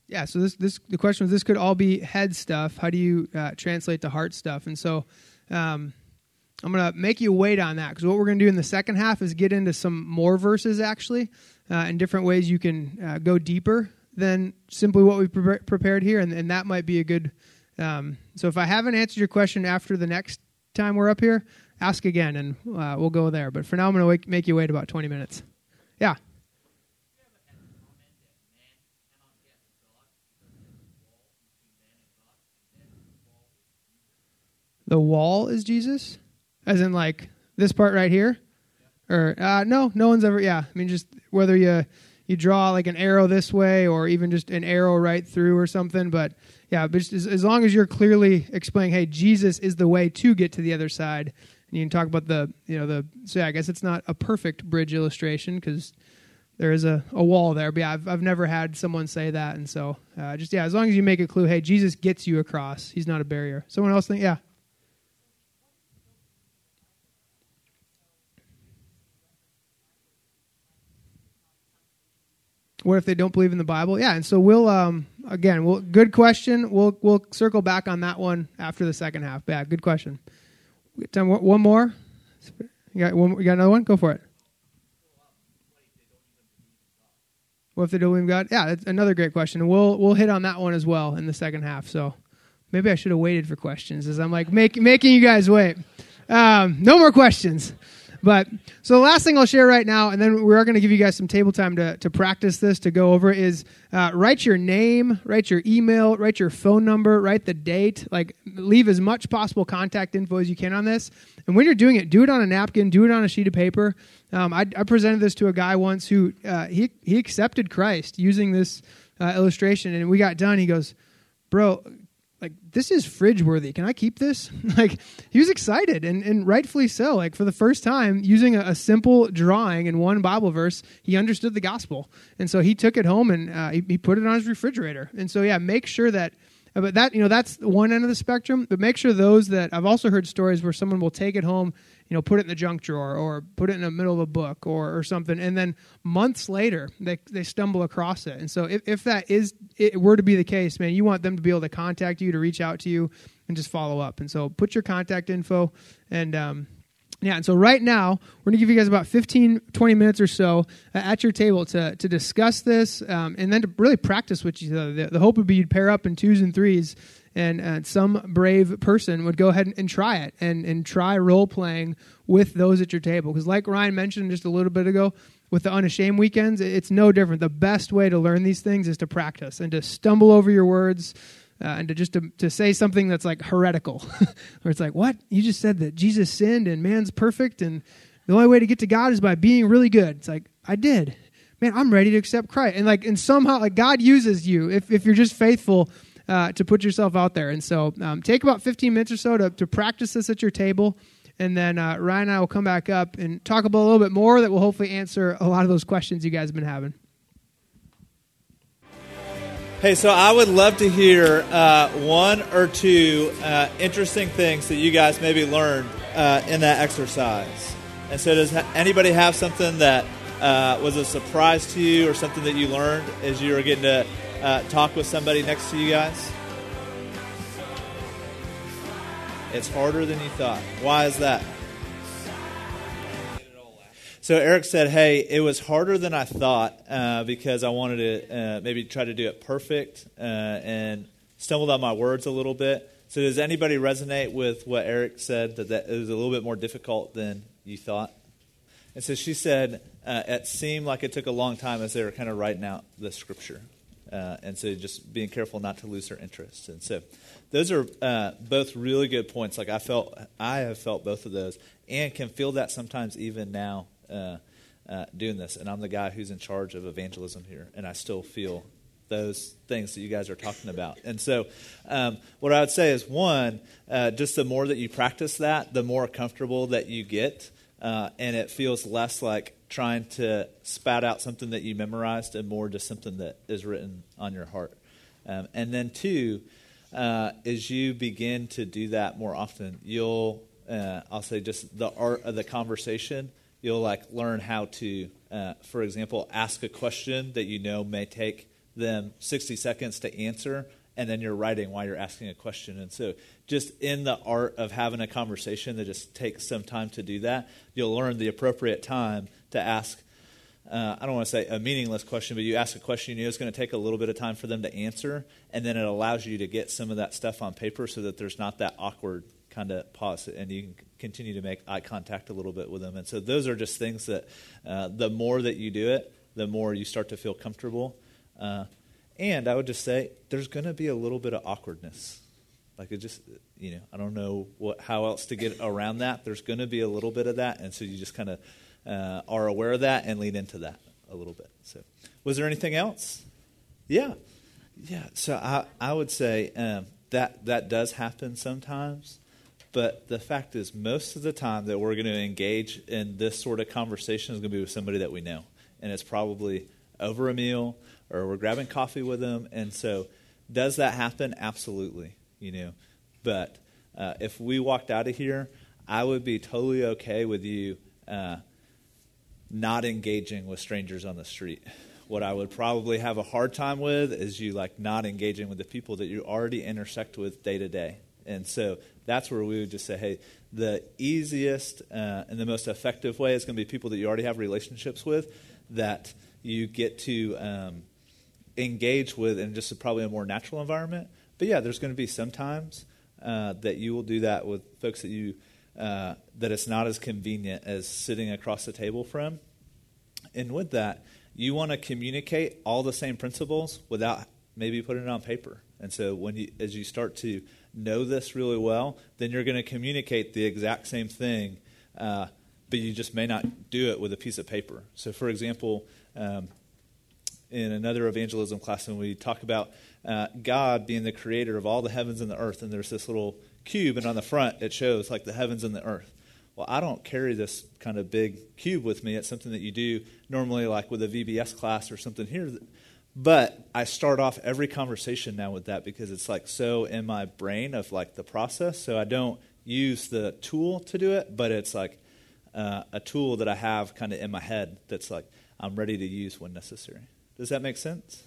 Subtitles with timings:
[0.08, 2.76] Yeah, so this this the question was this could all be head stuff.
[2.76, 4.66] How do you uh, translate to heart stuff?
[4.66, 5.04] And so
[5.50, 5.92] um,
[6.62, 8.96] I'm to make you wait on that because what we're to do in the second
[8.96, 11.30] half is get into some more verses actually,
[11.70, 16.02] uh, and different ways you can uh, go deeper than simply what we pre- prepared
[16.02, 17.32] here, and, and that might be a good
[17.78, 20.40] um, so if I haven't answered your question after the next
[20.74, 21.44] time we're up here,
[21.80, 23.50] ask again and uh, we'll go there.
[23.50, 25.42] But for now, I'm going to make you wait about 20 minutes.
[26.00, 26.14] Yeah.
[34.86, 36.18] The wall is Jesus,
[36.66, 38.38] as in like this part right here,
[39.08, 40.40] or uh, no, no one's ever.
[40.40, 41.84] Yeah, I mean just whether you
[42.26, 45.66] you draw like an arrow this way or even just an arrow right through or
[45.66, 46.32] something, but
[46.70, 50.34] yeah, but as, as long as you're clearly explaining, hey, Jesus is the way to
[50.34, 51.32] get to the other side,
[51.68, 53.06] and you can talk about the, you know, the.
[53.24, 55.92] So yeah, I guess it's not a perfect bridge illustration because
[56.58, 57.70] there is a, a wall there.
[57.70, 60.74] But yeah, I've I've never had someone say that, and so uh, just yeah, as
[60.74, 62.90] long as you make a clue, hey, Jesus gets you across.
[62.90, 63.64] He's not a barrier.
[63.68, 64.36] Someone else think, yeah.
[72.86, 73.98] What if they don't believe in the Bible?
[73.98, 76.70] Yeah, and so we'll um, again, we'll, good question.
[76.70, 79.42] We'll we'll circle back on that one after the second half.
[79.48, 80.20] Yeah, good question.
[80.96, 81.92] We Time one more.
[82.94, 83.30] You got one.
[83.38, 83.82] You got another one?
[83.82, 84.20] Go for it.
[87.74, 88.46] What if they don't believe in God?
[88.52, 89.66] Yeah, that's another great question.
[89.66, 91.88] We'll we'll hit on that one as well in the second half.
[91.88, 92.14] So
[92.70, 95.76] maybe I should have waited for questions, as I'm like make, making you guys wait.
[96.28, 97.72] Um, no more questions.
[98.26, 98.48] But
[98.82, 100.90] so the last thing I'll share right now, and then we are going to give
[100.90, 104.44] you guys some table time to, to practice this, to go over, is uh, write
[104.44, 108.04] your name, write your email, write your phone number, write the date.
[108.10, 111.12] Like leave as much possible contact info as you can on this.
[111.46, 113.46] And when you're doing it, do it on a napkin, do it on a sheet
[113.46, 113.94] of paper.
[114.32, 118.18] Um, I, I, presented this to a guy once who uh, he he accepted Christ
[118.18, 118.82] using this
[119.20, 120.58] uh, illustration, and we got done.
[120.58, 120.96] He goes,
[121.48, 121.84] "Bro,
[122.40, 123.72] like this is fridge worthy.
[123.72, 124.50] Can I keep this?
[124.76, 124.98] like
[125.30, 127.16] he was excited and, and rightfully so.
[127.16, 131.16] Like for the first time, using a, a, simple drawing in one Bible verse, he
[131.16, 134.26] understood the gospel, and so he took it home and uh, he, he put it
[134.26, 135.10] on his refrigerator.
[135.16, 136.34] And so yeah, make sure that.
[136.74, 138.66] Uh, but that you know that's one end of the spectrum.
[138.68, 141.72] But make sure those that I've also heard stories where someone will take it home
[142.08, 144.20] you know, put it in the junk drawer or put it in the middle of
[144.20, 145.40] a book or, or something.
[145.40, 148.38] And then months later, they, they stumble across it.
[148.38, 151.22] And so if, if that is, it were to be the case, man, you want
[151.22, 153.10] them to be able to contact you, to reach out to you
[153.48, 154.20] and just follow up.
[154.20, 155.72] And so put your contact info
[156.10, 156.66] and, um,
[157.22, 160.20] yeah, and so right now, we're going to give you guys about 15, 20 minutes
[160.20, 163.96] or so uh, at your table to, to discuss this um, and then to really
[163.96, 164.92] practice with other.
[164.92, 166.94] The, the hope would be you'd pair up in twos and threes
[167.36, 171.18] and uh, some brave person would go ahead and, and, try it and, and try
[171.18, 171.94] role playing
[172.26, 173.30] with those at your table.
[173.32, 175.12] Because, like Ryan mentioned just a little bit ago,
[175.50, 177.40] with the unashamed weekends, it's no different.
[177.40, 180.64] The best way to learn these things is to practice and to stumble over your
[180.64, 181.14] words.
[181.58, 184.00] Uh, and to just to, to say something that's like heretical,
[184.62, 187.82] where it's like, what you just said that Jesus sinned and man's perfect, and
[188.26, 190.18] the only way to get to God is by being really good.
[190.18, 191.16] It's like I did,
[191.58, 191.72] man.
[191.74, 195.06] I'm ready to accept Christ, and like and somehow like God uses you if if
[195.06, 195.88] you're just faithful
[196.28, 197.50] uh, to put yourself out there.
[197.50, 200.50] And so um, take about 15 minutes or so to, to practice this at your
[200.50, 200.96] table.
[201.38, 203.98] And then uh, Ryan and I will come back up and talk about a little
[203.98, 206.64] bit more that will hopefully answer a lot of those questions you guys have been
[206.64, 206.94] having.
[209.82, 214.76] Hey, so I would love to hear uh, one or two uh, interesting things that
[214.76, 217.76] you guys maybe learned uh, in that exercise.
[218.10, 220.06] And so, does anybody have something that
[220.40, 223.82] uh, was a surprise to you or something that you learned as you were getting
[223.82, 224.06] to
[224.42, 226.32] uh, talk with somebody next to you guys?
[229.52, 230.60] It's harder than you thought.
[230.82, 231.42] Why is that?
[234.20, 238.36] So Eric said, "Hey, it was harder than I thought uh, because I wanted to
[238.36, 242.52] uh, maybe try to do it perfect uh, and stumbled on my words a little
[242.52, 246.32] bit." So does anybody resonate with what Eric said that that it was a little
[246.32, 248.12] bit more difficult than you thought?
[248.96, 252.02] And so she said, uh, "It seemed like it took a long time as they
[252.02, 253.60] were kind of writing out the scripture."
[254.12, 256.68] Uh, and so just being careful not to lose her interest.
[256.68, 257.02] And so
[257.50, 259.58] those are uh, both really good points.
[259.58, 263.52] Like I felt, I have felt both of those and can feel that sometimes even
[263.52, 264.36] now uh,
[264.88, 265.56] uh doing this.
[265.56, 268.64] And I'm the guy who's in charge of evangelism here, and I still feel
[269.08, 270.98] those things that you guys are talking about.
[271.04, 271.46] And so,
[271.88, 275.72] um, what I would say is one, uh, just the more that you practice that,
[275.72, 281.04] the more comfortable that you get, uh, and it feels less like trying to spat
[281.04, 284.72] out something that you memorized and more just something that is written on your heart.
[285.26, 286.42] Um, and then, two,
[286.92, 291.90] uh, as you begin to do that more often, you'll, uh, I'll say, just the
[291.90, 297.32] art of the conversation, you'll like learn how to, uh, for example, ask a question
[297.32, 301.84] that you know may take them 60 seconds to answer, and then you're writing while
[301.84, 302.80] you're asking a question.
[302.80, 303.14] And so,
[303.46, 307.20] just in the art of having a conversation that just takes some time to do
[307.20, 310.02] that, you'll learn the appropriate time to ask.
[310.70, 313.24] Uh, I don't want to say a meaningless question, but you ask a question you
[313.24, 315.64] know it's going to take a little bit of time for them to answer, and
[315.64, 318.38] then it allows you to get some of that stuff on paper so that there's
[318.38, 322.32] not that awkward kind of pause, and you can continue to make eye contact a
[322.32, 322.96] little bit with them.
[322.96, 324.26] And so those are just things that
[324.66, 327.96] uh, the more that you do it, the more you start to feel comfortable.
[328.38, 328.64] Uh,
[329.18, 332.20] and I would just say there's going to be a little bit of awkwardness.
[332.78, 333.22] Like it just,
[333.58, 336.24] you know, I don't know what how else to get around that.
[336.24, 338.40] There's going to be a little bit of that, and so you just kind of
[338.86, 340.78] uh, are aware of that and lean into that
[341.10, 341.50] a little bit.
[341.62, 341.82] So,
[342.24, 343.22] was there anything else?
[343.88, 344.14] Yeah,
[344.76, 345.06] yeah.
[345.14, 349.20] So I I would say um, that that does happen sometimes,
[349.72, 353.40] but the fact is, most of the time that we're going to engage in this
[353.40, 355.44] sort of conversation is going to be with somebody that we know,
[355.80, 356.68] and it's probably
[357.00, 357.76] over a meal
[358.10, 359.48] or we're grabbing coffee with them.
[359.52, 360.06] And so,
[360.50, 361.34] does that happen?
[361.38, 362.72] Absolutely, you know.
[363.22, 363.56] But
[363.96, 365.48] uh, if we walked out of here,
[365.88, 368.36] I would be totally okay with you uh,
[369.50, 371.62] not engaging with strangers on the street.
[372.08, 375.58] What I would probably have a hard time with is you like not engaging with
[375.58, 377.98] the people that you already intersect with day to day.
[378.24, 380.18] And so that's where we would just say, hey,
[380.52, 384.06] the easiest uh, and the most effective way is going to be people that you
[384.06, 385.32] already have relationships with
[385.70, 386.12] that
[386.46, 387.82] you get to um,
[388.56, 391.08] engage with in just a, probably a more natural environment.
[391.38, 392.86] But yeah, there's going to be some times
[393.22, 395.34] uh, that you will do that with folks that you
[395.78, 399.40] uh, that it's not as convenient as sitting across the table from.
[400.34, 401.04] And with that,
[401.34, 404.20] you want to communicate all the same principles without
[404.56, 405.62] maybe putting it on paper.
[405.78, 407.42] And so when you, as you start to
[407.74, 411.58] know this really well, then you're going to communicate the exact same thing,
[411.98, 412.28] uh,
[412.70, 414.84] but you just may not do it with a piece of paper.
[414.94, 416.48] So, for example, um,
[417.50, 419.70] in another evangelism class, when we talk about
[420.04, 423.08] uh, God being the creator of all the heavens and the earth, and there's this
[423.08, 426.12] little cube, and on the front it shows like the heavens and the earth.
[426.56, 429.14] Well, I don't carry this kind of big cube with me.
[429.14, 432.50] It's something that you do normally, like with a VBS class or something here.
[433.14, 437.26] But I start off every conversation now with that because it's like so in my
[437.26, 438.78] brain of like the process.
[438.78, 441.98] So I don't use the tool to do it, but it's like
[442.54, 445.26] uh, a tool that I have kind of in my head that's like
[445.58, 447.00] I'm ready to use when necessary.
[447.36, 448.22] Does that make sense?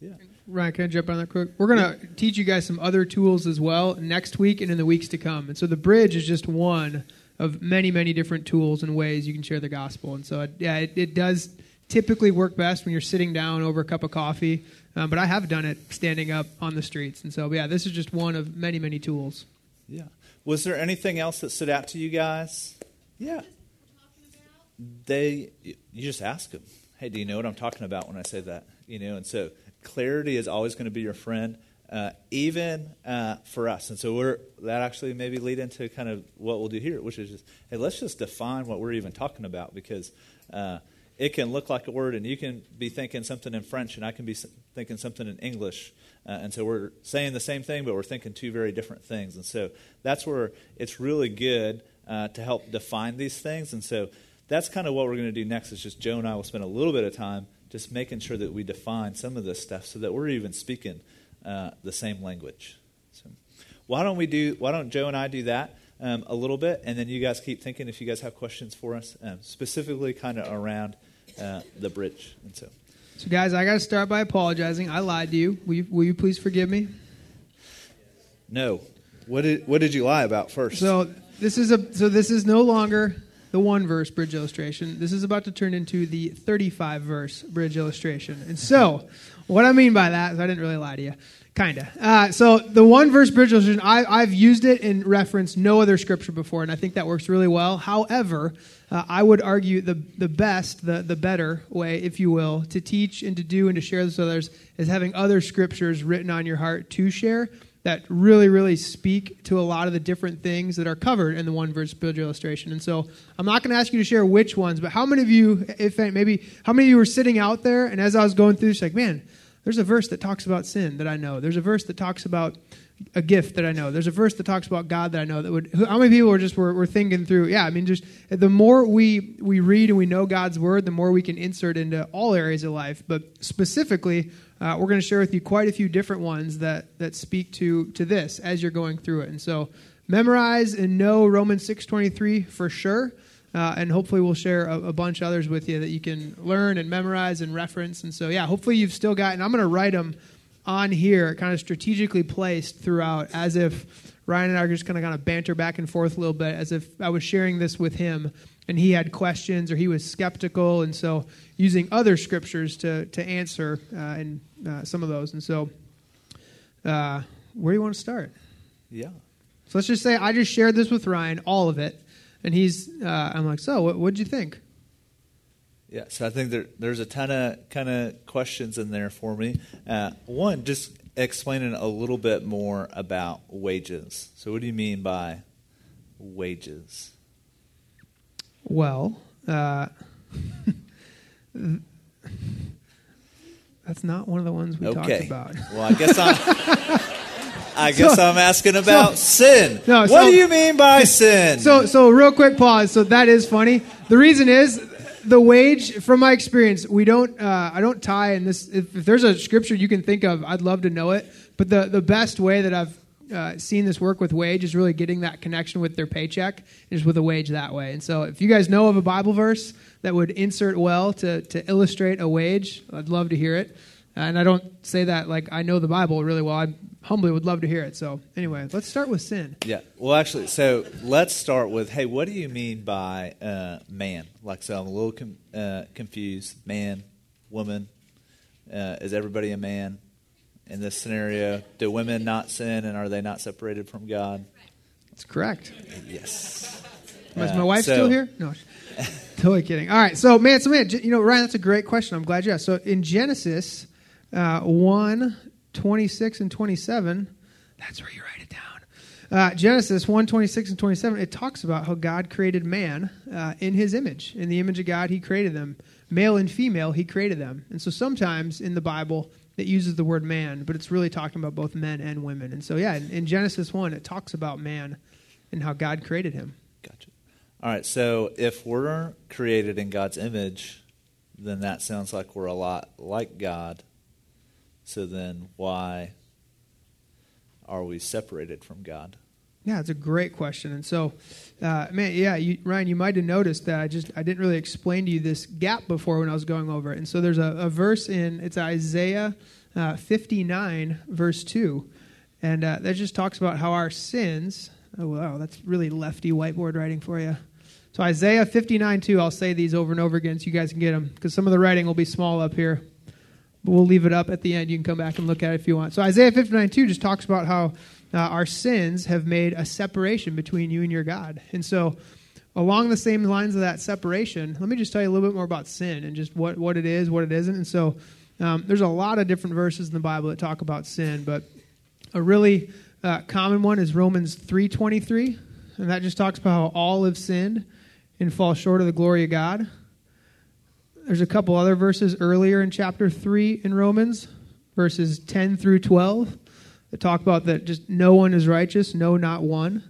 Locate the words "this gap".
295.20-295.86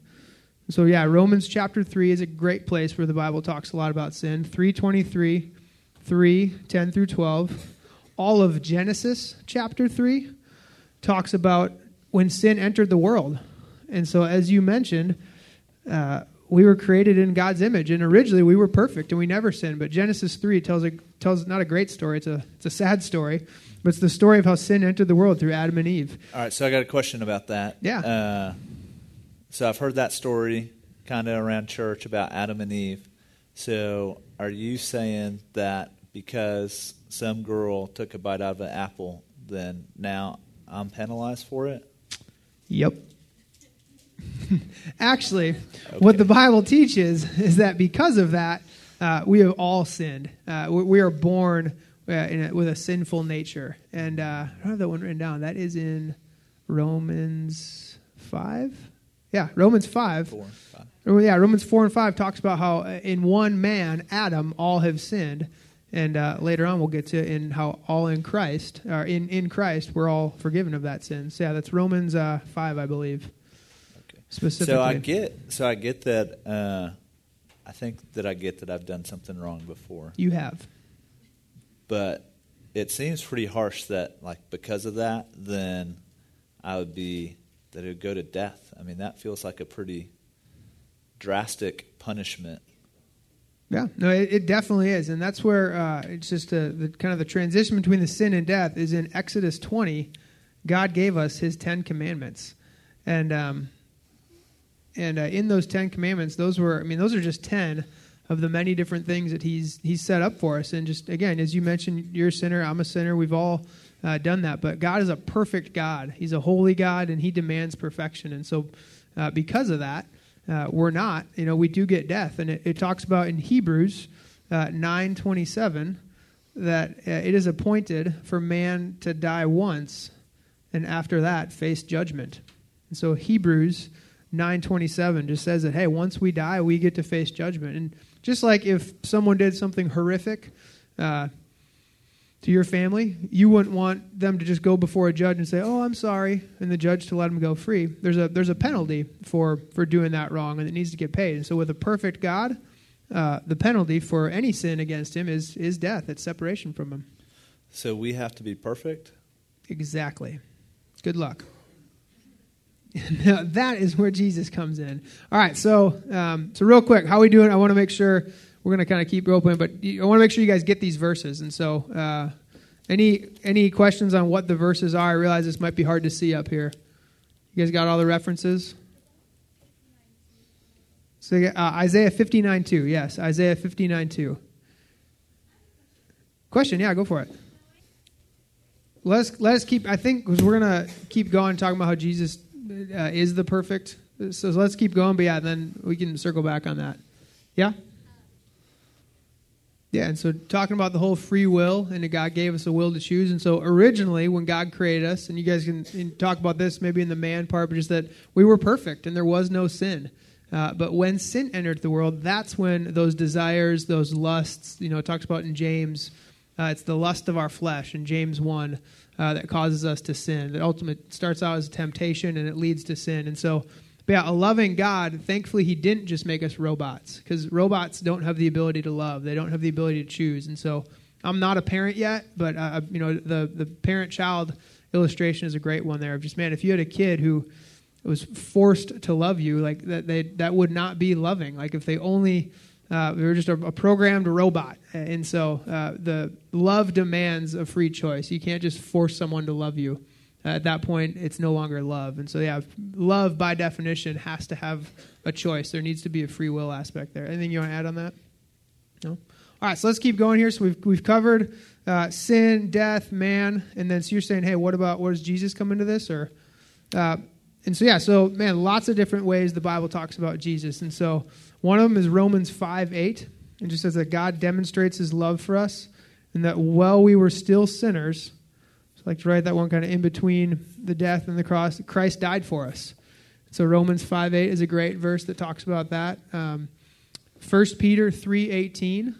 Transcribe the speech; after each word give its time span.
So 0.70 0.84
yeah, 0.84 1.02
Romans 1.02 1.48
chapter 1.48 1.82
3 1.82 2.12
is 2.12 2.20
a 2.20 2.26
great 2.26 2.68
place 2.68 2.96
where 2.96 3.04
the 3.04 3.14
Bible 3.14 3.42
talks 3.42 3.72
a 3.72 3.76
lot 3.76 3.90
about 3.90 4.14
sin. 4.14 4.44
323, 4.44 5.50
3, 6.04 6.54
10 6.68 6.92
through 6.92 7.06
12. 7.06 7.66
All 8.16 8.40
of 8.40 8.62
Genesis 8.62 9.34
chapter 9.44 9.88
3 9.88 10.32
talks 11.02 11.34
about 11.34 11.72
when 12.12 12.30
sin 12.30 12.60
entered 12.60 12.90
the 12.90 12.96
world. 12.96 13.40
And 13.88 14.06
so 14.06 14.22
as 14.22 14.52
you 14.52 14.62
mentioned, 14.62 15.16
uh, 15.90 16.22
we 16.48 16.64
were 16.64 16.76
created 16.76 17.18
in 17.18 17.34
God's 17.34 17.62
image, 17.62 17.90
and 17.90 18.02
originally 18.02 18.42
we 18.42 18.56
were 18.56 18.68
perfect 18.68 19.12
and 19.12 19.18
we 19.18 19.26
never 19.26 19.52
sinned. 19.52 19.78
But 19.78 19.90
Genesis 19.90 20.36
three 20.36 20.60
tells 20.60 20.84
a 20.84 20.92
tells 21.20 21.46
not 21.46 21.60
a 21.60 21.64
great 21.64 21.90
story; 21.90 22.18
it's 22.18 22.26
a 22.26 22.44
it's 22.56 22.66
a 22.66 22.70
sad 22.70 23.02
story, 23.02 23.46
but 23.82 23.90
it's 23.90 24.00
the 24.00 24.08
story 24.08 24.38
of 24.38 24.44
how 24.44 24.54
sin 24.54 24.84
entered 24.84 25.08
the 25.08 25.14
world 25.14 25.38
through 25.38 25.52
Adam 25.52 25.78
and 25.78 25.88
Eve. 25.88 26.18
All 26.34 26.40
right. 26.40 26.52
So 26.52 26.66
I 26.66 26.70
got 26.70 26.82
a 26.82 26.86
question 26.86 27.22
about 27.22 27.48
that. 27.48 27.78
Yeah. 27.80 28.00
Uh, 28.00 28.54
so 29.50 29.68
I've 29.68 29.78
heard 29.78 29.96
that 29.96 30.12
story 30.12 30.72
kind 31.06 31.28
of 31.28 31.42
around 31.42 31.68
church 31.68 32.06
about 32.06 32.32
Adam 32.32 32.60
and 32.60 32.72
Eve. 32.72 33.08
So 33.54 34.20
are 34.38 34.50
you 34.50 34.78
saying 34.78 35.40
that 35.54 35.92
because 36.12 36.94
some 37.08 37.42
girl 37.42 37.86
took 37.86 38.14
a 38.14 38.18
bite 38.18 38.40
out 38.40 38.56
of 38.56 38.60
an 38.60 38.70
apple, 38.70 39.24
then 39.46 39.86
now 39.96 40.40
I'm 40.66 40.90
penalized 40.90 41.46
for 41.46 41.66
it? 41.66 41.90
Yep. 42.68 42.94
Actually, 45.00 45.52
what 45.98 46.18
the 46.18 46.24
Bible 46.24 46.62
teaches 46.62 47.38
is 47.38 47.56
that 47.56 47.78
because 47.78 48.18
of 48.18 48.32
that, 48.32 48.62
uh, 49.00 49.22
we 49.26 49.40
have 49.40 49.52
all 49.52 49.84
sinned. 49.84 50.30
Uh, 50.46 50.66
we, 50.70 50.82
we 50.82 51.00
are 51.00 51.10
born 51.10 51.76
uh, 52.08 52.12
in 52.12 52.44
a, 52.44 52.54
with 52.54 52.68
a 52.68 52.76
sinful 52.76 53.24
nature, 53.24 53.76
and 53.92 54.20
uh, 54.20 54.46
I 54.46 54.62
don't 54.62 54.70
have 54.70 54.78
that 54.78 54.88
one 54.88 55.00
written 55.00 55.18
down. 55.18 55.42
That 55.42 55.56
is 55.56 55.76
in 55.76 56.14
Romans 56.66 57.98
five. 58.16 58.76
Yeah, 59.32 59.48
Romans 59.54 59.86
five. 59.86 60.28
Four, 60.28 60.46
five. 60.46 60.86
Oh, 61.06 61.18
yeah, 61.18 61.36
Romans 61.36 61.64
4 61.64 61.84
and 61.84 61.92
5 61.92 62.16
talks 62.16 62.38
about 62.38 62.58
how 62.58 62.80
uh, 62.80 63.00
in 63.02 63.22
one 63.22 63.62
man, 63.62 64.06
Adam, 64.10 64.52
all 64.58 64.80
have 64.80 65.00
sinned. 65.00 65.48
And 65.90 66.18
uh, 66.18 66.36
later 66.40 66.66
on, 66.66 66.80
we'll 66.80 66.88
get 66.88 67.06
to 67.08 67.26
in 67.26 67.50
how 67.50 67.78
all 67.88 68.08
in 68.08 68.22
Christ, 68.22 68.82
or 68.86 69.04
in, 69.04 69.30
in 69.30 69.48
Christ, 69.48 69.92
we're 69.94 70.10
all 70.10 70.34
forgiven 70.36 70.74
of 70.74 70.82
that 70.82 71.02
sin. 71.02 71.30
So, 71.30 71.44
yeah, 71.44 71.54
that's 71.54 71.72
Romans 71.72 72.14
uh, 72.14 72.40
5, 72.52 72.76
I 72.76 72.84
believe, 72.84 73.24
Okay. 73.24 73.32
Specifically. 74.28 74.74
So 74.74 74.82
I 74.82 74.94
get. 74.94 75.38
So 75.48 75.66
I 75.66 75.74
get 75.74 76.02
that. 76.02 76.38
Uh, 76.46 76.90
I 77.66 77.72
think 77.72 78.12
that 78.14 78.24
I 78.26 78.34
get 78.34 78.60
that 78.60 78.70
I've 78.70 78.86
done 78.86 79.04
something 79.04 79.38
wrong 79.38 79.60
before, 79.66 80.12
You 80.16 80.30
have. 80.30 80.66
but 81.86 82.24
it 82.74 82.90
seems 82.90 83.22
pretty 83.22 83.44
harsh 83.46 83.84
that, 83.84 84.22
like, 84.22 84.38
because 84.50 84.86
of 84.86 84.94
that, 84.94 85.28
then 85.36 85.98
I 86.64 86.78
would 86.78 86.94
be 86.94 87.36
that 87.72 87.84
it 87.84 87.88
would 87.88 88.00
go 88.00 88.14
to 88.14 88.22
death. 88.22 88.72
I 88.78 88.82
mean, 88.82 88.98
that 88.98 89.20
feels 89.20 89.44
like 89.44 89.60
a 89.60 89.66
pretty 89.66 90.08
drastic 91.18 91.98
punishment. 91.98 92.62
Yeah, 93.70 93.88
no, 93.98 94.08
it, 94.10 94.32
it 94.32 94.46
definitely 94.46 94.88
is, 94.90 95.10
and 95.10 95.20
that's 95.20 95.44
where 95.44 95.74
uh, 95.74 96.02
it's 96.06 96.30
just 96.30 96.52
a, 96.52 96.70
the 96.70 96.88
kind 96.88 97.12
of 97.12 97.18
the 97.18 97.26
transition 97.26 97.76
between 97.76 98.00
the 98.00 98.06
sin 98.06 98.32
and 98.32 98.46
death 98.46 98.78
is 98.78 98.94
in 98.94 99.14
Exodus 99.14 99.58
twenty. 99.58 100.10
God 100.66 100.94
gave 100.94 101.18
us 101.18 101.38
His 101.38 101.54
Ten 101.54 101.82
Commandments, 101.82 102.54
and 103.04 103.30
um, 103.30 103.68
and 104.98 105.18
uh, 105.18 105.22
in 105.22 105.48
those 105.48 105.66
Ten 105.66 105.88
Commandments, 105.88 106.36
those 106.36 106.58
were 106.58 106.80
I 106.80 106.82
mean 106.82 106.98
those 106.98 107.14
are 107.14 107.20
just 107.20 107.42
ten 107.42 107.84
of 108.28 108.42
the 108.42 108.48
many 108.48 108.74
different 108.74 109.06
things 109.06 109.32
that 109.32 109.42
He's 109.42 109.80
He's 109.82 110.04
set 110.04 110.20
up 110.20 110.38
for 110.38 110.58
us. 110.58 110.74
And 110.74 110.86
just 110.86 111.08
again, 111.08 111.40
as 111.40 111.54
you 111.54 111.62
mentioned, 111.62 112.10
you're 112.12 112.28
a 112.28 112.32
sinner, 112.32 112.62
I'm 112.62 112.80
a 112.80 112.84
sinner. 112.84 113.16
We've 113.16 113.32
all 113.32 113.64
uh, 114.04 114.18
done 114.18 114.42
that, 114.42 114.60
but 114.60 114.78
God 114.78 115.00
is 115.00 115.08
a 115.08 115.16
perfect 115.16 115.72
God. 115.72 116.14
He's 116.16 116.32
a 116.32 116.40
holy 116.40 116.74
God, 116.74 117.10
and 117.10 117.20
He 117.20 117.30
demands 117.30 117.74
perfection. 117.74 118.32
And 118.32 118.44
so, 118.44 118.66
uh, 119.16 119.30
because 119.30 119.70
of 119.70 119.78
that, 119.78 120.06
uh, 120.48 120.66
we're 120.70 120.90
not. 120.90 121.26
You 121.36 121.46
know, 121.46 121.56
we 121.56 121.68
do 121.68 121.86
get 121.86 122.08
death, 122.08 122.38
and 122.38 122.50
it, 122.50 122.62
it 122.64 122.78
talks 122.78 123.04
about 123.04 123.28
in 123.28 123.38
Hebrews 123.38 124.08
uh, 124.50 124.68
nine 124.72 125.14
twenty 125.14 125.44
seven 125.44 126.00
that 126.56 126.90
uh, 127.06 127.10
it 127.10 127.34
is 127.34 127.46
appointed 127.46 128.14
for 128.24 128.40
man 128.40 128.96
to 129.00 129.14
die 129.14 129.46
once, 129.46 130.10
and 130.72 130.84
after 130.84 131.20
that 131.20 131.52
face 131.52 131.82
judgment. 131.82 132.40
And 132.88 132.98
so 132.98 133.14
Hebrews 133.14 133.90
nine 134.32 134.60
twenty 134.60 134.88
seven 134.88 135.26
just 135.26 135.44
says 135.44 135.62
that 135.62 135.74
hey, 135.74 135.86
once 135.86 136.20
we 136.20 136.32
die, 136.32 136.60
we 136.60 136.78
get 136.78 136.94
to 136.96 137.02
face 137.02 137.30
judgment. 137.30 137.76
And 137.76 137.96
just 138.22 138.42
like 138.42 138.64
if 138.66 138.92
someone 139.02 139.36
did 139.36 139.56
something 139.56 139.90
horrific. 139.90 140.52
Uh, 140.98 141.28
to 142.42 142.50
your 142.50 142.64
family, 142.64 143.16
you 143.30 143.48
wouldn't 143.48 143.74
want 143.74 144.18
them 144.18 144.38
to 144.38 144.44
just 144.44 144.62
go 144.62 144.76
before 144.76 145.08
a 145.08 145.12
judge 145.12 145.38
and 145.38 145.48
say, 145.48 145.60
"Oh, 145.60 145.82
I'm 145.82 145.94
sorry," 145.94 146.42
and 146.60 146.70
the 146.70 146.76
judge 146.76 147.06
to 147.08 147.16
let 147.16 147.30
them 147.30 147.40
go 147.40 147.54
free. 147.54 147.86
There's 147.86 148.16
a 148.16 148.28
there's 148.28 148.48
a 148.48 148.54
penalty 148.54 149.06
for 149.24 149.60
for 149.74 149.84
doing 149.84 150.12
that 150.12 150.30
wrong, 150.30 150.60
and 150.60 150.68
it 150.68 150.72
needs 150.72 150.90
to 150.92 150.96
get 150.96 151.12
paid. 151.12 151.36
And 151.36 151.46
so, 151.46 151.56
with 151.56 151.68
a 151.68 151.74
perfect 151.74 152.20
God, 152.20 152.56
uh, 153.12 153.40
the 153.46 153.56
penalty 153.56 153.98
for 153.98 154.28
any 154.28 154.52
sin 154.52 154.78
against 154.78 155.16
Him 155.16 155.28
is 155.28 155.56
is 155.56 155.78
death. 155.78 156.08
It's 156.08 156.22
separation 156.22 156.72
from 156.72 156.92
Him. 156.92 157.06
So 157.70 157.94
we 157.94 158.12
have 158.14 158.34
to 158.36 158.42
be 158.42 158.54
perfect. 158.54 159.12
Exactly. 159.68 160.40
Good 161.02 161.16
luck. 161.16 161.44
Now, 163.24 163.42
that 163.44 163.78
is 163.78 163.96
where 163.96 164.10
Jesus 164.10 164.50
comes 164.50 164.78
in. 164.78 165.02
All 165.30 165.38
right, 165.38 165.56
so 165.56 166.00
um, 166.10 166.50
so 166.54 166.64
real 166.64 166.82
quick, 166.82 167.06
how 167.06 167.18
are 167.18 167.20
we 167.20 167.28
doing? 167.28 167.50
I 167.50 167.56
want 167.56 167.70
to 167.70 167.74
make 167.74 167.90
sure 167.90 168.26
we're 168.64 168.76
going 168.76 168.86
to 168.86 168.86
kind 168.86 169.00
of 169.00 169.08
keep 169.08 169.28
open, 169.28 169.56
but 169.56 169.70
I 169.70 170.04
want 170.04 170.18
to 170.18 170.20
make 170.20 170.30
sure 170.30 170.42
you 170.42 170.50
guys 170.50 170.64
get 170.64 170.80
these 170.80 170.96
verses. 170.96 171.40
And 171.40 171.52
so, 171.52 171.84
uh, 171.94 172.30
any 172.88 173.26
any 173.44 173.70
questions 173.70 174.14
on 174.14 174.28
what 174.28 174.48
the 174.48 174.56
verses 174.56 174.94
are? 174.94 175.10
I 175.10 175.12
realize 175.12 175.44
this 175.44 175.60
might 175.60 175.74
be 175.74 175.82
hard 175.82 176.02
to 176.04 176.10
see 176.10 176.34
up 176.34 176.48
here. 176.48 176.72
You 177.54 177.64
guys 177.64 177.70
got 177.70 177.86
all 177.86 177.98
the 177.98 178.06
references? 178.06 178.74
So 181.20 181.36
uh, 181.36 181.52
Isaiah 181.56 182.10
fifty 182.10 182.40
nine 182.40 182.64
two. 182.64 182.84
Yes, 182.84 183.18
Isaiah 183.18 183.56
fifty 183.56 183.88
nine 183.88 184.08
two. 184.08 184.38
Question? 186.50 186.80
Yeah, 186.80 186.94
go 186.94 187.04
for 187.04 187.20
it. 187.20 187.30
Let 189.04 189.20
us 189.20 189.40
let 189.40 189.54
us 189.54 189.64
keep. 189.64 189.86
I 189.86 189.96
think 189.96 190.24
because 190.24 190.42
we're 190.42 190.58
gonna 190.58 190.86
keep 191.10 191.30
going 191.30 191.56
talking 191.56 191.76
about 191.76 191.86
how 191.86 191.94
Jesus 191.94 192.38
uh, 192.70 193.10
is 193.12 193.34
the 193.34 193.44
perfect 193.44 193.96
So 194.30 194.50
let's 194.50 194.76
keep 194.76 194.94
going, 194.94 195.16
but 195.16 195.24
yeah, 195.24 195.40
then 195.40 195.78
we 195.82 195.96
can 195.96 196.18
circle 196.18 196.42
back 196.42 196.66
on 196.66 196.78
that. 196.78 196.98
Yeah? 197.54 197.72
Yeah, 199.90 200.06
and 200.06 200.18
so 200.18 200.32
talking 200.32 200.74
about 200.74 200.92
the 200.92 200.98
whole 200.98 201.16
free 201.16 201.46
will, 201.46 201.88
and 201.90 202.08
God 202.10 202.34
gave 202.34 202.54
us 202.54 202.66
a 202.66 202.72
will 202.72 202.92
to 202.92 203.00
choose. 203.00 203.30
And 203.30 203.40
so 203.40 203.62
originally, 203.62 204.28
when 204.28 204.44
God 204.44 204.72
created 204.72 205.08
us, 205.08 205.28
and 205.28 205.38
you 205.38 205.44
guys 205.44 205.64
can, 205.64 206.14
talk 206.16 206.38
about 206.38 206.58
this 206.58 206.82
maybe 206.82 207.00
in 207.00 207.08
the 207.08 207.16
man 207.16 207.46
part, 207.46 207.70
but 207.70 207.76
just 207.76 207.88
that 207.88 208.10
we 208.34 208.44
were 208.44 208.58
perfect 208.58 209.06
and 209.06 209.16
there 209.16 209.24
was 209.24 209.50
no 209.50 209.66
sin. 209.66 210.10
Uh, 210.52 210.74
but 210.74 210.92
when 210.92 211.18
sin 211.18 211.50
entered 211.54 211.80
the 211.80 211.90
world, 211.90 212.22
that's 212.22 212.58
when 212.58 212.92
those 212.92 213.14
desires, 213.14 213.86
those 213.86 214.12
lusts, 214.12 214.80
you 214.80 214.88
know, 214.88 214.98
it 214.98 215.04
talks 215.04 215.24
about 215.24 215.44
in 215.44 215.54
James, 215.54 216.10
uh, 216.58 216.64
it's 216.64 216.82
the 216.82 216.96
lust 216.96 217.28
of 217.28 217.38
our 217.38 217.48
flesh 217.48 217.94
in 217.94 218.04
James 218.04 218.40
1 218.40 218.78
uh, 219.18 219.34
that 219.34 219.48
causes 219.48 219.84
us 219.84 220.00
to 220.02 220.14
sin. 220.14 220.52
That 220.52 220.62
ultimately 220.62 221.02
starts 221.10 221.42
out 221.42 221.56
as 221.56 221.68
temptation 221.68 222.36
and 222.36 222.48
it 222.48 222.56
leads 222.56 222.84
to 222.84 222.96
sin. 222.96 223.26
And 223.26 223.36
so, 223.36 223.64
yeah, 224.06 224.28
a 224.28 224.32
loving 224.32 224.74
God, 224.74 225.20
thankfully, 225.24 225.64
He 225.64 225.74
didn't 225.74 226.06
just 226.06 226.24
make 226.24 226.42
us 226.42 226.58
robots 226.58 227.18
because 227.18 227.50
robots 227.52 228.00
don't 228.00 228.22
have 228.22 228.36
the 228.36 228.46
ability 228.46 228.82
to 228.82 228.90
love. 228.90 229.22
They 229.22 229.34
don't 229.34 229.50
have 229.50 229.60
the 229.60 229.68
ability 229.68 230.04
to 230.04 230.08
choose. 230.08 230.46
And 230.46 230.58
so, 230.58 230.84
I'm 231.24 231.40
not 231.40 231.56
a 231.56 231.62
parent 231.62 231.96
yet, 231.96 232.26
but 232.36 232.56
uh, 232.56 232.80
you 232.90 233.00
know, 233.00 233.14
the 233.14 233.50
the 233.52 233.66
parent-child 233.66 234.54
illustration 234.94 235.46
is 235.46 235.54
a 235.54 235.58
great 235.58 235.84
one 235.84 236.00
there. 236.00 236.14
Of 236.14 236.22
just 236.22 236.36
man, 236.36 236.52
if 236.52 236.62
you 236.62 236.70
had 236.70 236.80
a 236.80 236.84
kid 236.84 237.20
who 237.20 237.48
was 238.04 238.22
forced 238.24 239.02
to 239.02 239.14
love 239.14 239.40
you, 239.40 239.58
like 239.58 239.82
that, 239.86 240.06
they 240.06 240.22
that 240.22 240.54
would 240.54 240.70
not 240.70 240.98
be 240.98 241.14
loving. 241.14 241.56
Like 241.56 241.74
if 241.74 241.84
they 241.84 241.98
only 241.98 242.52
uh, 242.90 243.12
they 243.12 243.22
were 243.22 243.34
just 243.34 243.48
a, 243.48 243.52
a, 243.52 243.72
programmed 243.72 244.26
robot, 244.26 244.78
and 244.94 245.26
so 245.26 245.60
uh, 245.68 245.92
the 245.98 246.32
love 246.52 246.94
demands 246.94 247.54
a 247.54 247.66
free 247.66 247.90
choice. 247.90 248.30
You 248.30 248.40
can't 248.40 248.62
just 248.62 248.78
force 248.78 249.16
someone 249.16 249.44
to 249.46 249.52
love 249.52 249.76
you. 249.76 250.02
Uh, 250.44 250.50
at 250.50 250.64
that 250.64 250.80
point, 250.80 251.16
it's 251.16 251.38
no 251.38 251.52
longer 251.52 251.82
love, 251.82 252.18
and 252.18 252.30
so 252.30 252.38
yeah, 252.38 252.60
love 252.94 253.36
by 253.36 253.54
definition 253.54 254.16
has 254.16 254.46
to 254.46 254.54
have 254.54 254.90
a 255.26 255.32
choice. 255.32 255.70
There 255.70 255.82
needs 255.82 256.02
to 256.02 256.08
be 256.08 256.22
a 256.22 256.28
free 256.28 256.48
will 256.48 256.72
aspect 256.72 257.12
there. 257.12 257.26
Anything 257.26 257.50
you 257.50 257.58
want 257.58 257.72
to 257.72 257.74
add 257.74 257.86
on 257.86 257.96
that? 257.96 258.14
No. 259.04 259.10
All 259.10 259.68
right, 259.68 259.76
so 259.76 259.88
let's 259.88 259.98
keep 259.98 260.16
going 260.16 260.38
here. 260.38 260.50
So 260.50 260.64
we've 260.64 260.86
we've 260.86 261.02
covered 261.02 261.58
uh, 261.86 262.08
sin, 262.10 262.70
death, 262.70 263.12
man, 263.12 263.64
and 263.76 263.90
then 263.90 264.02
so 264.02 264.14
you're 264.14 264.22
saying, 264.22 264.44
hey, 264.44 264.56
what 264.56 264.72
about 264.72 264.98
what 264.98 265.10
does 265.10 265.20
Jesus 265.20 265.52
come 265.52 265.72
into 265.72 265.84
this 265.84 266.10
or? 266.10 266.32
Uh, 266.94 267.18
and 267.66 267.76
so 267.76 267.84
yeah, 267.84 267.98
so 267.98 268.28
man, 268.28 268.62
lots 268.62 268.88
of 268.88 268.96
different 268.96 269.26
ways 269.26 269.52
the 269.52 269.60
Bible 269.60 269.88
talks 269.88 270.16
about 270.16 270.38
Jesus, 270.38 270.80
and 270.80 270.92
so 270.92 271.26
one 271.60 271.78
of 271.78 271.84
them 271.84 271.96
is 271.96 272.08
Romans 272.08 272.50
5 272.50 272.92
8. 272.92 273.28
It 273.60 273.66
just 273.66 273.82
says 273.82 273.94
that 273.94 274.10
God 274.10 274.38
demonstrates 274.38 274.98
his 274.98 275.12
love 275.12 275.40
for 275.40 275.56
us 275.56 275.88
and 276.34 276.44
that 276.44 276.58
while 276.58 277.02
we 277.02 277.16
were 277.16 277.30
still 277.30 277.66
sinners, 277.66 278.32
so 278.94 279.02
I 279.06 279.10
like 279.10 279.18
to 279.20 279.28
write 279.28 279.44
that 279.44 279.56
one 279.56 279.68
kind 279.68 279.84
of 279.84 279.90
in 279.90 280.00
between 280.00 280.64
the 280.82 280.94
death 280.94 281.28
and 281.28 281.38
the 281.38 281.44
cross, 281.44 281.80
Christ 281.86 282.20
died 282.20 282.44
for 282.44 282.66
us. 282.66 282.94
So 283.50 283.64
Romans 283.64 284.04
5 284.04 284.34
8 284.34 284.50
is 284.50 284.60
a 284.60 284.66
great 284.66 284.98
verse 284.98 285.24
that 285.24 285.38
talks 285.38 285.64
about 285.64 285.90
that. 285.90 286.18
Um, 286.32 286.68
1 287.48 287.64
Peter 287.78 288.10
3 288.10 288.50
18. 288.50 289.14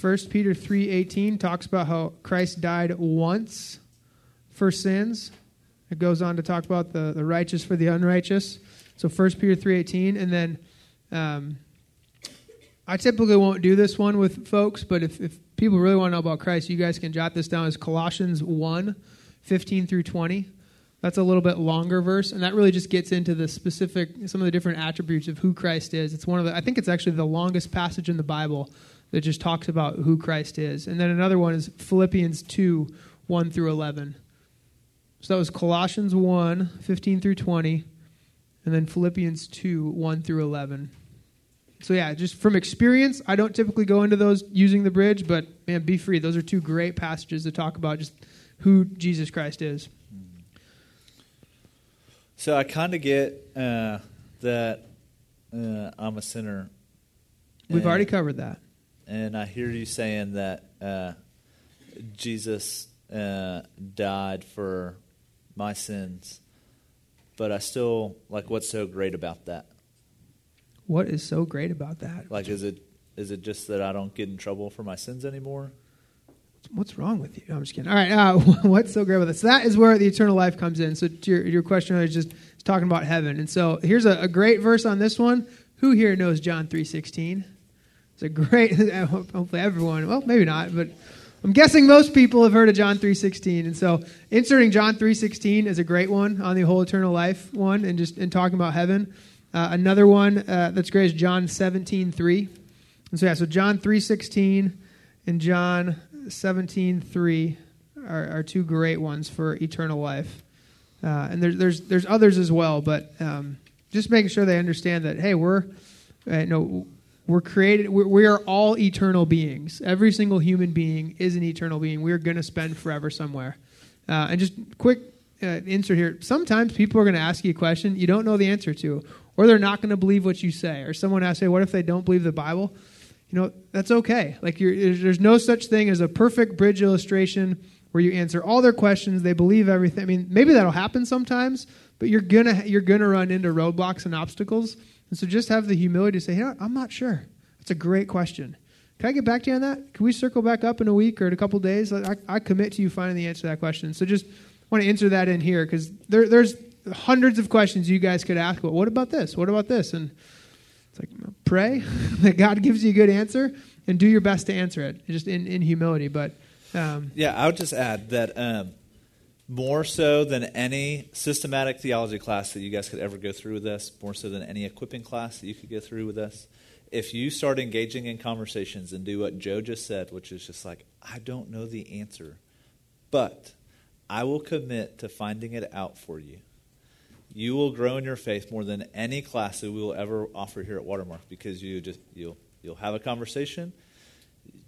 1 0.00 0.16
Peter 0.30 0.54
3:18 0.54 1.38
talks 1.38 1.66
about 1.66 1.86
how 1.86 2.12
Christ 2.22 2.60
died 2.60 2.94
once 2.98 3.80
for 4.50 4.70
sins. 4.70 5.30
It 5.90 5.98
goes 5.98 6.20
on 6.20 6.36
to 6.36 6.42
talk 6.42 6.64
about 6.64 6.92
the, 6.92 7.12
the 7.14 7.24
righteous 7.24 7.64
for 7.64 7.76
the 7.76 7.86
unrighteous. 7.86 8.58
So 8.96 9.08
1 9.08 9.30
Peter 9.38 9.56
3:18 9.56 10.16
and 10.16 10.32
then 10.32 10.58
um, 11.12 11.58
I 12.86 12.96
typically 12.96 13.36
won't 13.36 13.60
do 13.60 13.76
this 13.76 13.98
one 13.98 14.18
with 14.18 14.48
folks, 14.48 14.82
but 14.82 15.02
if, 15.02 15.20
if 15.20 15.38
people 15.56 15.78
really 15.78 15.96
want 15.96 16.12
to 16.12 16.12
know 16.12 16.20
about 16.20 16.38
Christ, 16.38 16.70
you 16.70 16.76
guys 16.76 16.98
can 16.98 17.12
jot 17.12 17.34
this 17.34 17.48
down 17.48 17.66
as 17.66 17.76
Colossians 17.76 18.42
1 18.42 18.96
15 19.42 19.86
through 19.86 20.02
20. 20.02 20.48
That's 21.00 21.16
a 21.16 21.22
little 21.22 21.40
bit 21.40 21.58
longer 21.58 22.02
verse, 22.02 22.32
and 22.32 22.42
that 22.42 22.54
really 22.54 22.70
just 22.70 22.90
gets 22.90 23.12
into 23.12 23.34
the 23.34 23.46
specific, 23.46 24.10
some 24.26 24.40
of 24.40 24.46
the 24.46 24.50
different 24.50 24.78
attributes 24.78 25.28
of 25.28 25.38
who 25.38 25.54
Christ 25.54 25.94
is. 25.94 26.12
It's 26.12 26.26
one 26.26 26.38
of 26.40 26.44
the, 26.44 26.56
I 26.56 26.60
think 26.60 26.76
it's 26.76 26.88
actually 26.88 27.12
the 27.12 27.26
longest 27.26 27.70
passage 27.70 28.08
in 28.08 28.16
the 28.16 28.22
Bible 28.22 28.70
that 29.10 29.20
just 29.20 29.40
talks 29.40 29.68
about 29.68 29.96
who 29.96 30.18
Christ 30.18 30.58
is. 30.58 30.86
And 30.86 31.00
then 31.00 31.10
another 31.10 31.38
one 31.38 31.54
is 31.54 31.70
Philippians 31.78 32.42
2 32.42 32.88
1 33.26 33.50
through 33.50 33.70
11. 33.70 34.16
So 35.20 35.34
that 35.34 35.38
was 35.38 35.50
Colossians 35.50 36.14
1 36.14 36.66
15 36.80 37.20
through 37.20 37.34
20, 37.34 37.84
and 38.68 38.74
then 38.74 38.84
Philippians 38.84 39.48
2 39.48 39.88
1 39.88 40.22
through 40.22 40.44
11 40.44 40.90
so 41.80 41.94
yeah, 41.94 42.12
just 42.14 42.34
from 42.34 42.56
experience, 42.56 43.22
I 43.26 43.36
don't 43.36 43.54
typically 43.54 43.84
go 43.84 44.02
into 44.02 44.16
those 44.16 44.42
using 44.50 44.82
the 44.82 44.90
bridge, 44.90 45.26
but 45.26 45.46
man, 45.66 45.82
be 45.82 45.96
free. 45.96 46.18
Those 46.18 46.36
are 46.36 46.42
two 46.42 46.60
great 46.60 46.96
passages 46.96 47.44
to 47.44 47.52
talk 47.52 47.76
about 47.76 48.00
just 48.00 48.12
who 48.58 48.84
Jesus 48.84 49.30
Christ 49.30 49.62
is. 49.62 49.88
So 52.36 52.56
I 52.56 52.64
kind 52.64 52.94
of 52.94 53.00
get 53.00 53.52
uh, 53.54 53.98
that 54.40 54.86
uh, 55.52 55.90
I'm 55.98 56.18
a 56.18 56.22
sinner. 56.22 56.70
We've 57.68 57.82
and, 57.82 57.86
already 57.86 58.06
covered 58.06 58.38
that. 58.38 58.58
And 59.06 59.36
I 59.36 59.46
hear 59.46 59.70
you 59.70 59.84
saying 59.84 60.32
that 60.32 60.64
uh, 60.80 61.12
Jesus 62.16 62.88
uh, 63.12 63.62
died 63.94 64.44
for 64.44 64.96
my 65.56 65.72
sins, 65.72 66.40
but 67.38 67.52
I 67.52 67.58
still 67.58 68.16
like. 68.28 68.50
What's 68.50 68.68
so 68.68 68.86
great 68.86 69.14
about 69.14 69.46
that? 69.46 69.64
What 70.86 71.08
is 71.08 71.22
so 71.22 71.46
great 71.46 71.70
about 71.70 72.00
that? 72.00 72.30
Like, 72.30 72.48
is 72.48 72.62
it 72.62 72.82
is 73.16 73.30
it 73.30 73.40
just 73.40 73.68
that 73.68 73.80
I 73.80 73.92
don't 73.92 74.14
get 74.14 74.28
in 74.28 74.36
trouble 74.36 74.68
for 74.68 74.82
my 74.82 74.96
sins 74.96 75.24
anymore? 75.24 75.72
What's 76.74 76.98
wrong 76.98 77.20
with 77.20 77.38
you? 77.38 77.44
No, 77.48 77.54
I'm 77.54 77.62
just 77.62 77.74
kidding. 77.74 77.90
All 77.90 77.96
right, 77.96 78.10
uh, 78.10 78.38
what's 78.68 78.92
so 78.92 79.04
great 79.04 79.16
about 79.16 79.26
this? 79.26 79.40
So 79.40 79.46
that 79.46 79.64
is 79.64 79.76
where 79.76 79.96
the 79.96 80.06
eternal 80.06 80.34
life 80.34 80.58
comes 80.58 80.80
in. 80.80 80.94
So 80.96 81.08
your 81.22 81.46
your 81.46 81.62
question 81.62 81.96
is 81.96 82.12
just 82.12 82.34
talking 82.64 82.86
about 82.88 83.04
heaven, 83.04 83.38
and 83.38 83.48
so 83.48 83.78
here's 83.82 84.04
a, 84.04 84.18
a 84.18 84.28
great 84.28 84.60
verse 84.60 84.84
on 84.84 84.98
this 84.98 85.18
one. 85.18 85.46
Who 85.76 85.92
here 85.92 86.16
knows 86.16 86.40
John 86.40 86.66
three 86.66 86.84
sixteen? 86.84 87.44
It's 88.14 88.24
a 88.24 88.28
great. 88.28 88.72
Hopefully 88.92 89.62
everyone. 89.62 90.08
Well, 90.08 90.22
maybe 90.26 90.44
not, 90.44 90.74
but 90.74 90.88
I'm 91.44 91.52
guessing 91.52 91.86
most 91.86 92.14
people 92.14 92.42
have 92.42 92.52
heard 92.52 92.68
of 92.68 92.74
John 92.74 92.98
3:16, 92.98 93.64
and 93.64 93.76
so 93.76 94.02
inserting 94.28 94.72
John 94.72 94.96
3:16 94.96 95.66
is 95.66 95.78
a 95.78 95.84
great 95.84 96.10
one 96.10 96.42
on 96.42 96.56
the 96.56 96.62
whole 96.62 96.82
eternal 96.82 97.12
life 97.12 97.54
one, 97.54 97.84
and 97.84 97.96
just 97.96 98.18
in 98.18 98.28
talking 98.28 98.56
about 98.56 98.74
heaven. 98.74 99.14
Uh, 99.54 99.68
another 99.70 100.04
one 100.04 100.38
uh, 100.48 100.72
that's 100.74 100.90
great 100.90 101.06
is 101.06 101.12
John 101.12 101.46
17:3, 101.46 102.48
And 103.12 103.20
so, 103.20 103.26
yeah, 103.26 103.34
so 103.34 103.46
John 103.46 103.78
3:16 103.78 104.72
and 105.28 105.40
John 105.40 105.96
17:3 106.26 107.56
are, 108.08 108.38
are 108.38 108.42
two 108.42 108.64
great 108.64 109.00
ones 109.00 109.28
for 109.28 109.54
eternal 109.56 110.00
life. 110.00 110.42
Uh, 111.04 111.28
and 111.30 111.40
there's, 111.40 111.56
there's, 111.56 111.80
there's 111.82 112.06
others 112.06 112.36
as 112.36 112.50
well, 112.50 112.80
but 112.80 113.12
um, 113.20 113.58
just 113.92 114.10
making 114.10 114.30
sure 114.30 114.44
they 114.44 114.58
understand 114.58 115.04
that, 115.04 115.20
hey, 115.20 115.36
we're, 115.36 115.62
uh, 116.28 116.44
no, 116.46 116.84
we're 117.28 117.42
created, 117.42 117.90
we're, 117.90 118.08
we 118.08 118.26
are 118.26 118.38
all 118.38 118.76
eternal 118.78 119.26
beings. 119.26 119.80
Every 119.84 120.10
single 120.10 120.38
human 120.38 120.72
being 120.72 121.14
is 121.18 121.36
an 121.36 121.42
eternal 121.44 121.78
being. 121.78 122.02
We're 122.02 122.18
going 122.18 122.38
to 122.38 122.42
spend 122.42 122.76
forever 122.76 123.10
somewhere. 123.10 123.56
Uh, 124.08 124.28
and 124.30 124.40
just 124.40 124.54
quick 124.78 125.00
uh, 125.42 125.60
insert 125.66 125.98
here. 125.98 126.18
Sometimes 126.20 126.72
people 126.72 127.00
are 127.00 127.04
going 127.04 127.14
to 127.14 127.20
ask 127.20 127.44
you 127.44 127.50
a 127.50 127.54
question 127.54 127.96
you 127.96 128.06
don't 128.06 128.24
know 128.24 128.38
the 128.38 128.48
answer 128.48 128.72
to, 128.74 129.04
or 129.36 129.46
they're 129.46 129.58
not 129.58 129.82
going 129.82 129.90
to 129.90 129.96
believe 129.96 130.24
what 130.24 130.42
you 130.42 130.50
say. 130.50 130.82
Or 130.82 130.94
someone 130.94 131.22
asks, 131.22 131.40
"Hey, 131.40 131.48
what 131.48 131.62
if 131.62 131.70
they 131.70 131.82
don't 131.82 132.04
believe 132.04 132.24
the 132.24 132.32
Bible?" 132.32 132.74
You 133.30 133.40
know, 133.40 133.52
that's 133.72 133.90
okay. 133.90 134.38
Like, 134.40 134.56
there's 134.58 135.20
no 135.20 135.36
such 135.36 135.66
thing 135.66 135.90
as 135.90 136.00
a 136.00 136.08
perfect 136.08 136.56
bridge 136.56 136.80
illustration 136.80 137.62
where 137.92 138.02
you 138.02 138.12
answer 138.12 138.42
all 138.42 138.62
their 138.62 138.72
questions. 138.72 139.22
They 139.22 139.34
believe 139.34 139.68
everything. 139.68 140.02
I 140.02 140.06
mean, 140.06 140.26
maybe 140.30 140.54
that'll 140.54 140.72
happen 140.72 141.04
sometimes, 141.04 141.66
but 141.98 142.08
you're 142.08 142.22
gonna 142.22 142.62
you're 142.64 142.80
gonna 142.80 143.08
run 143.08 143.30
into 143.30 143.48
roadblocks 143.48 144.06
and 144.06 144.14
obstacles. 144.14 144.76
And 145.10 145.18
so, 145.18 145.26
just 145.26 145.48
have 145.48 145.66
the 145.66 145.74
humility 145.74 146.18
to 146.18 146.24
say, 146.24 146.34
"Hey, 146.34 146.52
I'm 146.60 146.74
not 146.74 146.92
sure." 146.92 147.24
That's 147.58 147.70
a 147.70 147.74
great 147.74 148.08
question. 148.08 148.56
Can 148.98 149.08
I 149.08 149.12
get 149.12 149.24
back 149.24 149.44
to 149.44 149.50
you 149.50 149.56
on 149.56 149.62
that? 149.62 149.94
Can 149.94 150.04
we 150.04 150.12
circle 150.12 150.42
back 150.42 150.64
up 150.64 150.80
in 150.80 150.88
a 150.88 150.94
week 150.94 151.22
or 151.22 151.28
in 151.28 151.32
a 151.32 151.36
couple 151.36 151.58
days? 151.60 151.92
I, 151.92 152.16
I 152.28 152.40
commit 152.40 152.72
to 152.74 152.82
you 152.82 152.90
finding 152.90 153.16
the 153.16 153.28
answer 153.28 153.42
to 153.42 153.46
that 153.48 153.60
question. 153.60 153.94
So 153.94 154.04
just 154.04 154.26
want 154.70 154.82
to 154.82 154.88
answer 154.88 155.08
that 155.10 155.28
in 155.28 155.40
here 155.40 155.64
because 155.64 155.92
there, 156.08 156.28
there's 156.28 156.56
hundreds 156.92 157.38
of 157.38 157.48
questions 157.48 157.88
you 157.88 158.00
guys 158.00 158.24
could 158.24 158.36
ask. 158.36 158.62
Well, 158.62 158.72
what 158.72 158.88
about 158.88 159.10
this? 159.10 159.36
What 159.36 159.48
about 159.48 159.68
this? 159.68 159.92
And 159.92 160.10
it's 160.90 160.98
like 160.98 161.10
pray 161.44 161.78
that 162.20 162.36
God 162.36 162.62
gives 162.62 162.82
you 162.82 162.90
a 162.90 162.94
good 162.94 163.10
answer 163.10 163.54
and 163.86 163.98
do 163.98 164.06
your 164.06 164.20
best 164.20 164.46
to 164.46 164.52
answer 164.52 164.82
it, 164.82 165.06
just 165.06 165.28
in, 165.28 165.46
in 165.46 165.62
humility. 165.62 166.08
But 166.08 166.32
um, 166.74 167.12
yeah, 167.14 167.34
I 167.36 167.46
would 167.46 167.56
just 167.56 167.72
add 167.72 168.10
that 168.10 168.32
um, 168.36 168.72
more 169.48 169.82
so 169.82 170.24
than 170.24 170.44
any 170.44 171.08
systematic 171.12 171.80
theology 171.80 172.18
class 172.18 172.52
that 172.52 172.60
you 172.60 172.70
guys 172.70 172.90
could 172.90 172.98
ever 172.98 173.16
go 173.16 173.32
through 173.32 173.54
with 173.54 173.66
us, 173.66 173.90
more 174.02 174.12
so 174.12 174.28
than 174.28 174.42
any 174.42 174.66
equipping 174.66 175.02
class 175.02 175.38
that 175.38 175.46
you 175.46 175.54
could 175.54 175.70
go 175.70 175.80
through 175.80 176.06
with 176.06 176.18
us. 176.18 176.46
If 176.92 177.14
you 177.14 177.30
start 177.30 177.58
engaging 177.58 178.06
in 178.06 178.18
conversations 178.18 178.92
and 178.92 179.04
do 179.04 179.18
what 179.20 179.38
Joe 179.38 179.60
just 179.60 179.86
said, 179.86 180.12
which 180.12 180.32
is 180.32 180.46
just 180.46 180.64
like, 180.64 180.84
I 181.02 181.18
don't 181.18 181.50
know 181.50 181.66
the 181.66 182.00
answer, 182.00 182.36
but 183.10 183.52
I 184.08 184.24
will 184.24 184.40
commit 184.40 184.98
to 184.98 185.08
finding 185.08 185.54
it 185.54 185.72
out 185.74 185.98
for 185.98 186.18
you. 186.18 186.40
You 187.32 187.56
will 187.56 187.72
grow 187.72 187.98
in 187.98 188.04
your 188.04 188.16
faith 188.16 188.50
more 188.50 188.64
than 188.64 188.84
any 188.94 189.22
class 189.22 189.60
that 189.60 189.70
we 189.70 189.80
will 189.80 189.94
ever 189.94 190.28
offer 190.34 190.62
here 190.62 190.76
at 190.76 190.84
Watermark 190.84 191.28
because 191.28 191.62
you 191.62 191.80
just 191.80 192.00
you'll 192.14 192.38
you'll 192.62 192.76
have 192.76 192.94
a 192.94 192.98
conversation. 192.98 193.74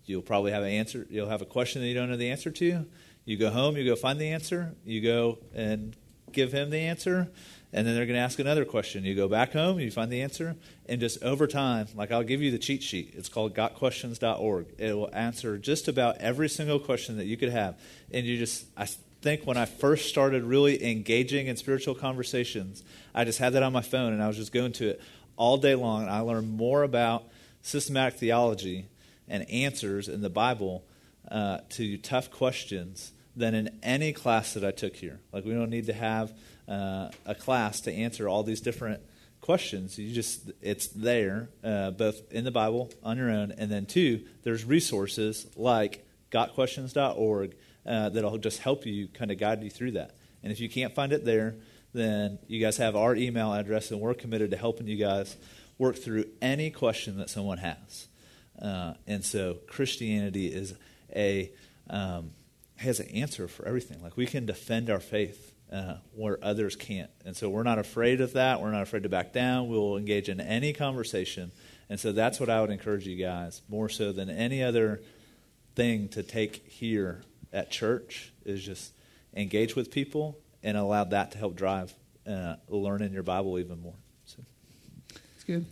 You'll 0.05 0.23
probably 0.23 0.53
have 0.53 0.63
an 0.63 0.71
answer. 0.71 1.07
You'll 1.09 1.29
have 1.29 1.41
a 1.41 1.47
question 1.47 1.81
that 1.81 1.89
you 1.89 1.95
don't 1.95 2.11
know 2.11 2.17
the 2.17 2.31
answer 2.31 2.51
to. 2.51 2.87
You 3.25 3.37
go 3.37 3.51
home. 3.51 3.77
You 3.77 3.85
go 3.85 3.97
find 3.97 4.21
the 4.21 4.31
answer. 4.31 4.75
You 4.85 5.01
go 5.01 5.39
and 5.55 5.97
give 6.33 6.53
him 6.53 6.71
the 6.71 6.79
answer, 6.79 7.29
and 7.73 7.87
then 7.87 7.95
they're 7.95 8.07
going 8.07 8.17
to 8.17 8.23
ask 8.23 8.39
another 8.39 8.65
question. 8.65 9.05
You 9.05 9.15
go 9.15 9.29
back 9.29 9.53
home, 9.53 9.79
you 9.81 9.91
find 9.91 10.11
the 10.11 10.23
answer, 10.23 10.57
and 10.87 11.01
just 11.01 11.23
over 11.23 11.47
time, 11.47 11.89
like 11.95 12.11
I'll 12.11 12.23
give 12.23 12.43
you 12.43 12.51
the 12.51 12.59
cheat 12.59 12.83
sheet. 12.83 13.15
It's 13.17 13.29
called 13.29 13.55
gotquestions.org. 13.55 14.67
It 14.79 14.95
will 14.95 15.11
answer 15.13 15.59
just 15.59 15.89
about 15.89 16.19
every 16.19 16.49
single 16.49 16.79
question 16.79 17.17
that 17.19 17.27
you 17.27 17.37
could 17.37 17.51
have. 17.51 17.79
And 18.13 18.27
you 18.27 18.39
just, 18.39 18.67
I 18.77 18.87
think 19.23 19.47
when 19.47 19.57
I 19.57 19.67
first 19.67 20.09
started 20.09 20.45
really 20.45 20.85
engaging 20.85 21.47
in 21.47 21.57
spiritual 21.57 21.95
conversations, 21.95 22.83
I 23.15 23.25
just 23.25 23.39
had 23.39 23.53
that 23.55 23.63
on 23.63 23.73
my 23.73 23.83
phone 23.83 24.13
and 24.13 24.23
I 24.23 24.29
was 24.29 24.37
just 24.37 24.53
going 24.53 24.73
to 24.73 24.91
it 24.91 25.01
all 25.37 25.57
day 25.57 25.75
long. 25.75 26.03
And 26.03 26.11
I 26.11 26.21
learned 26.21 26.51
more 26.51 26.83
about 26.83 27.25
systematic 27.63 28.19
theology 28.19 28.87
and 29.29 29.49
answers 29.51 30.09
in 30.09 30.23
the 30.23 30.31
Bible 30.31 30.85
uh, 31.31 31.59
to 31.71 31.97
tough 31.99 32.31
questions 32.31 33.13
than 33.37 33.55
in 33.55 33.79
any 33.83 34.13
class 34.13 34.55
that 34.55 34.65
I 34.65 34.71
took 34.71 34.97
here. 34.97 35.21
Like, 35.33 35.45
we 35.45 35.53
don't 35.53 35.71
need 35.71 35.87
to 35.87 35.93
have 35.93 36.33
uh, 36.69 37.11
a 37.25 37.35
class 37.35 37.81
to 37.83 37.93
answer 37.93 38.29
all 38.29 38.43
these 38.43 38.61
different 38.61 39.03
questions. 39.41 39.99
You 39.99 40.13
just, 40.13 40.51
it's 40.61 40.89
there, 40.89 41.49
uh, 41.65 41.93
both 41.93 42.33
in 42.33 42.45
the 42.45 42.51
Bible 42.51 42.91
on 43.03 43.17
your 43.17 43.31
own, 43.31 43.53
and 43.57 43.71
then 43.71 43.87
two, 43.87 44.25
there's 44.43 44.65
resources 44.65 45.47
like 45.57 46.07
gotquestions.org 46.31 47.57
uh, 47.87 48.09
that'll 48.11 48.39
just 48.39 48.61
help 48.61 48.87
you 48.87 49.09
kind 49.09 49.31
of 49.31 49.39
guide 49.39 49.63
you 49.63 49.71
through 49.71 49.93
that. 49.93 50.15
And 50.43 50.53
if 50.53 50.61
you 50.61 50.69
can't 50.69 50.95
find 50.95 51.13
it 51.13 51.25
there, 51.25 51.57
then 51.93 52.39
you 52.47 52.61
guys 52.61 52.77
have 52.77 52.95
our 52.95 53.15
email 53.15 53.53
address, 53.53 53.91
and 53.91 54.01
we're 54.01 54.15
committed 54.15 54.51
to 54.53 54.57
helping 54.57 54.87
you 54.87 54.97
guys 54.97 55.37
work 55.79 55.97
through 55.97 56.25
any 56.41 56.71
question 56.71 57.19
that 57.19 57.31
someone 57.31 57.59
has. 57.59 58.09
Uh, 58.61 58.95
and 59.07 59.25
so 59.25 59.57
Christianity 59.67 60.47
is 60.47 60.75
a 61.15 61.51
um, 61.89 62.33
has 62.77 63.01
an 63.01 63.09
answer 63.09 63.49
for 63.49 63.67
everything. 63.67 64.03
Like 64.03 64.17
we 64.17 64.27
can 64.27 64.47
defend 64.47 64.91
our 64.91 65.01
faith 65.01 65.55
uh, 65.73 65.97
where 66.15 66.39
others 66.43 66.77
can't, 66.77 67.11
and 67.25 67.37
so 67.37 67.49
we're 67.49 67.63
not 67.63 67.79
afraid 67.79 68.21
of 68.21 68.33
that. 68.35 68.61
We're 68.61 68.73
not 68.73 68.83
afraid 68.83 69.05
to 69.05 69.09
back 69.09 69.33
down. 69.33 69.69
We 69.69 69.77
will 69.77 69.97
engage 69.97 70.29
in 70.29 70.41
any 70.41 70.73
conversation, 70.73 71.53
and 71.89 71.99
so 71.99 72.13
that's 72.13 72.41
what 72.41 72.49
I 72.49 72.61
would 72.61 72.71
encourage 72.71 73.07
you 73.07 73.17
guys 73.17 73.63
more 73.69 73.89
so 73.89 74.13
than 74.13 74.31
any 74.31 74.63
other 74.63 75.01
thing 75.75 76.09
to 76.09 76.23
take 76.23 76.67
here 76.67 77.23
at 77.53 77.71
church 77.71 78.33
is 78.45 78.65
just 78.65 78.93
engage 79.35 79.77
with 79.77 79.91
people 79.91 80.39
and 80.63 80.77
allow 80.77 81.05
that 81.05 81.33
to 81.33 81.39
help 81.39 81.57
drive 81.57 81.95
uh, 82.27 82.57
learning 82.69 83.13
your 83.13 83.23
Bible 83.23 83.59
even 83.59 83.81
more. 83.81 83.95
So. 84.25 84.43
That's 85.13 85.45
good. 85.45 85.67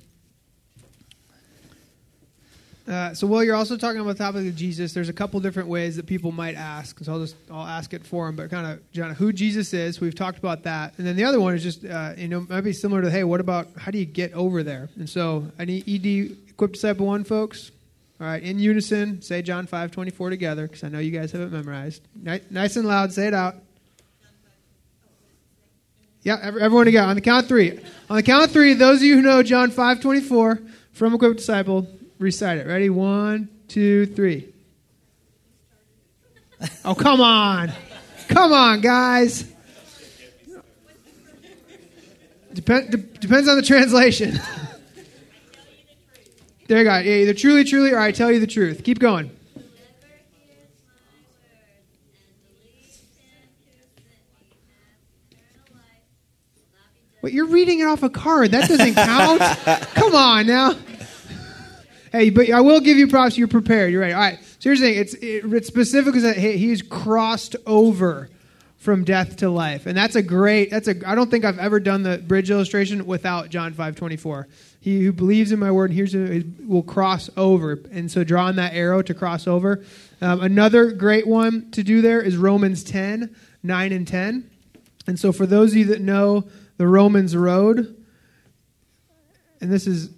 Uh, 2.89 3.13
so 3.13 3.27
while 3.27 3.45
you're 3.45 3.55
also 3.55 3.77
talking 3.77 4.01
about 4.01 4.17
the 4.17 4.25
topic 4.25 4.47
of 4.47 4.57
Jesus, 4.57 4.95
there's 4.95 5.11
a 5.11 5.13
couple 5.13 5.39
different 5.41 5.69
ways 5.69 5.97
that 5.97 6.07
people 6.07 6.33
might 6.33 6.55
ask. 6.55 6.99
So 7.05 7.13
I'll 7.13 7.21
just 7.21 7.37
I'll 7.51 7.67
ask 7.67 7.93
it 7.93 8.07
for 8.07 8.25
them, 8.25 8.37
but 8.37 8.49
kind 8.49 8.67
of 8.67 8.93
John, 8.93 9.15
who 9.15 9.31
Jesus 9.31 9.75
is. 9.75 10.01
We've 10.01 10.15
talked 10.15 10.39
about 10.39 10.63
that, 10.63 10.95
and 10.97 11.07
then 11.07 11.15
the 11.15 11.25
other 11.25 11.39
one 11.39 11.55
is 11.55 11.63
just 11.63 11.85
uh, 11.85 12.15
you 12.17 12.29
know 12.29 12.47
might 12.49 12.63
be 12.63 12.73
similar 12.73 13.03
to 13.03 13.11
hey, 13.11 13.25
what 13.25 13.41
about 13.41 13.69
how 13.77 13.91
do 13.91 13.99
you 13.99 14.07
get 14.07 14.33
over 14.33 14.63
there? 14.63 14.89
And 14.97 15.09
so 15.09 15.51
I 15.59 15.67
need 15.67 15.87
ED 15.87 16.37
equipped 16.49 16.75
disciple 16.75 17.07
one 17.07 17.25
folks. 17.25 17.71
All 18.21 18.27
right, 18.27 18.43
in 18.43 18.59
unison, 18.59 19.21
say 19.21 19.43
John 19.43 19.67
five 19.67 19.91
twenty 19.91 20.11
four 20.11 20.31
together 20.31 20.67
because 20.67 20.83
I 20.83 20.89
know 20.89 20.99
you 20.99 21.11
guys 21.11 21.31
have 21.33 21.43
it 21.43 21.53
memorized. 21.53 22.01
Nice 22.17 22.77
and 22.77 22.89
loud, 22.89 23.13
say 23.13 23.27
it 23.27 23.35
out. 23.35 23.57
Yeah, 26.23 26.39
everyone 26.43 26.87
together 26.87 27.09
on 27.09 27.17
the 27.17 27.21
count 27.21 27.45
of 27.45 27.49
three. 27.49 27.79
On 28.09 28.17
the 28.17 28.23
count 28.23 28.45
of 28.45 28.51
three, 28.51 28.73
those 28.73 28.97
of 28.97 29.03
you 29.03 29.17
who 29.17 29.23
know 29.23 29.43
John 29.43 29.71
five 29.71 30.01
twenty 30.01 30.21
four 30.21 30.59
from 30.93 31.13
equipped 31.13 31.37
disciple 31.37 31.87
recite 32.19 32.59
it. 32.59 32.67
Ready? 32.67 32.91
One, 32.91 33.49
two, 33.69 34.07
three. 34.07 34.53
Oh, 36.85 36.95
come 36.95 37.21
on. 37.21 37.73
Come 38.29 38.53
on, 38.53 38.81
guys. 38.81 39.45
Dep- 42.53 42.91
de- 42.91 42.97
depends 42.97 43.49
on 43.49 43.57
the 43.57 43.63
translation. 43.63 44.33
there 46.69 46.79
you 46.79 46.85
go. 46.85 46.99
Yeah, 46.99 47.23
either 47.23 47.35
truly, 47.35 47.65
truly, 47.65 47.93
or 47.93 47.99
I 47.99 48.11
tell 48.11 48.33
you 48.33 48.41
the 48.41 48.47
truth. 48.47 48.83
Keep 48.83 48.99
going. 48.99 49.31
Wait, 57.21 57.33
you're 57.33 57.47
reading 57.47 57.81
it 57.81 57.85
off 57.85 58.03
a 58.03 58.11
card. 58.11 58.53
That 58.53 58.69
doesn't 58.69 58.95
count. 58.95 59.41
Come 59.95 60.15
on 60.15 60.47
now. 60.47 60.75
Hey, 62.13 62.31
but 62.31 62.51
I 62.51 62.61
will 62.61 62.81
give 62.81 62.97
you 62.97 63.07
props. 63.07 63.37
You're 63.37 63.49
prepared. 63.49 63.93
You're 63.93 64.01
right. 64.01 64.13
All 64.13 64.21
right. 64.21 64.39
So 64.59 64.71
here's 64.71 64.81
the 64.81 64.87
thing. 64.87 64.99
It's 64.99 65.15
it, 65.15 65.53
it's 65.53 65.69
specific 65.69 66.15
that 66.15 66.37
he's 66.37 66.83
crossed 66.83 67.57
over 67.67 68.31
from 68.79 69.05
death 69.05 69.37
to 69.37 69.51
life, 69.51 69.87
and 69.87 69.97
that's 69.97 70.17
a 70.17 70.23
great. 70.23 70.71
That's 70.71 70.89
a. 70.89 70.95
I 71.07 71.15
don't 71.15 71.31
think 71.31 71.45
I've 71.45 71.59
ever 71.59 71.81
done 71.81 72.03
the 72.03 72.19
bridge 72.19 72.51
illustration 72.51 73.07
without 73.07 73.51
John 73.51 73.75
five 73.75 73.97
twenty 73.97 74.17
four. 74.17 74.49
He 74.81 75.05
who 75.05 75.13
believes 75.13 75.53
in 75.53 75.59
my 75.59 75.71
word 75.73 75.93
hears 75.93 76.15
it 76.15 76.47
will 76.67 76.85
cross 76.85 77.29
over, 77.37 77.79
and 77.91 78.11
so 78.11 78.25
drawing 78.25 78.57
that 78.57 78.73
arrow 78.73 79.03
to 79.03 79.13
cross 79.13 79.47
over. 79.47 79.85
Um, 80.21 80.41
another 80.41 80.93
great 80.93 81.27
one 81.27 81.71
to 81.73 81.83
do 81.83 82.01
there 82.01 82.23
is 82.23 82.37
Romans 82.37 82.83
10, 82.85 83.35
9 83.63 83.93
and 83.93 84.07
ten. 84.07 84.51
And 85.07 85.19
so 85.19 85.33
for 85.33 85.47
those 85.47 85.73
of 85.73 85.79
you 85.79 85.85
that 85.87 86.01
know 86.01 86.49
the 86.77 86.87
Romans 86.87 87.37
road, 87.37 88.05
and 89.61 89.71
this 89.71 89.87
is. 89.87 90.11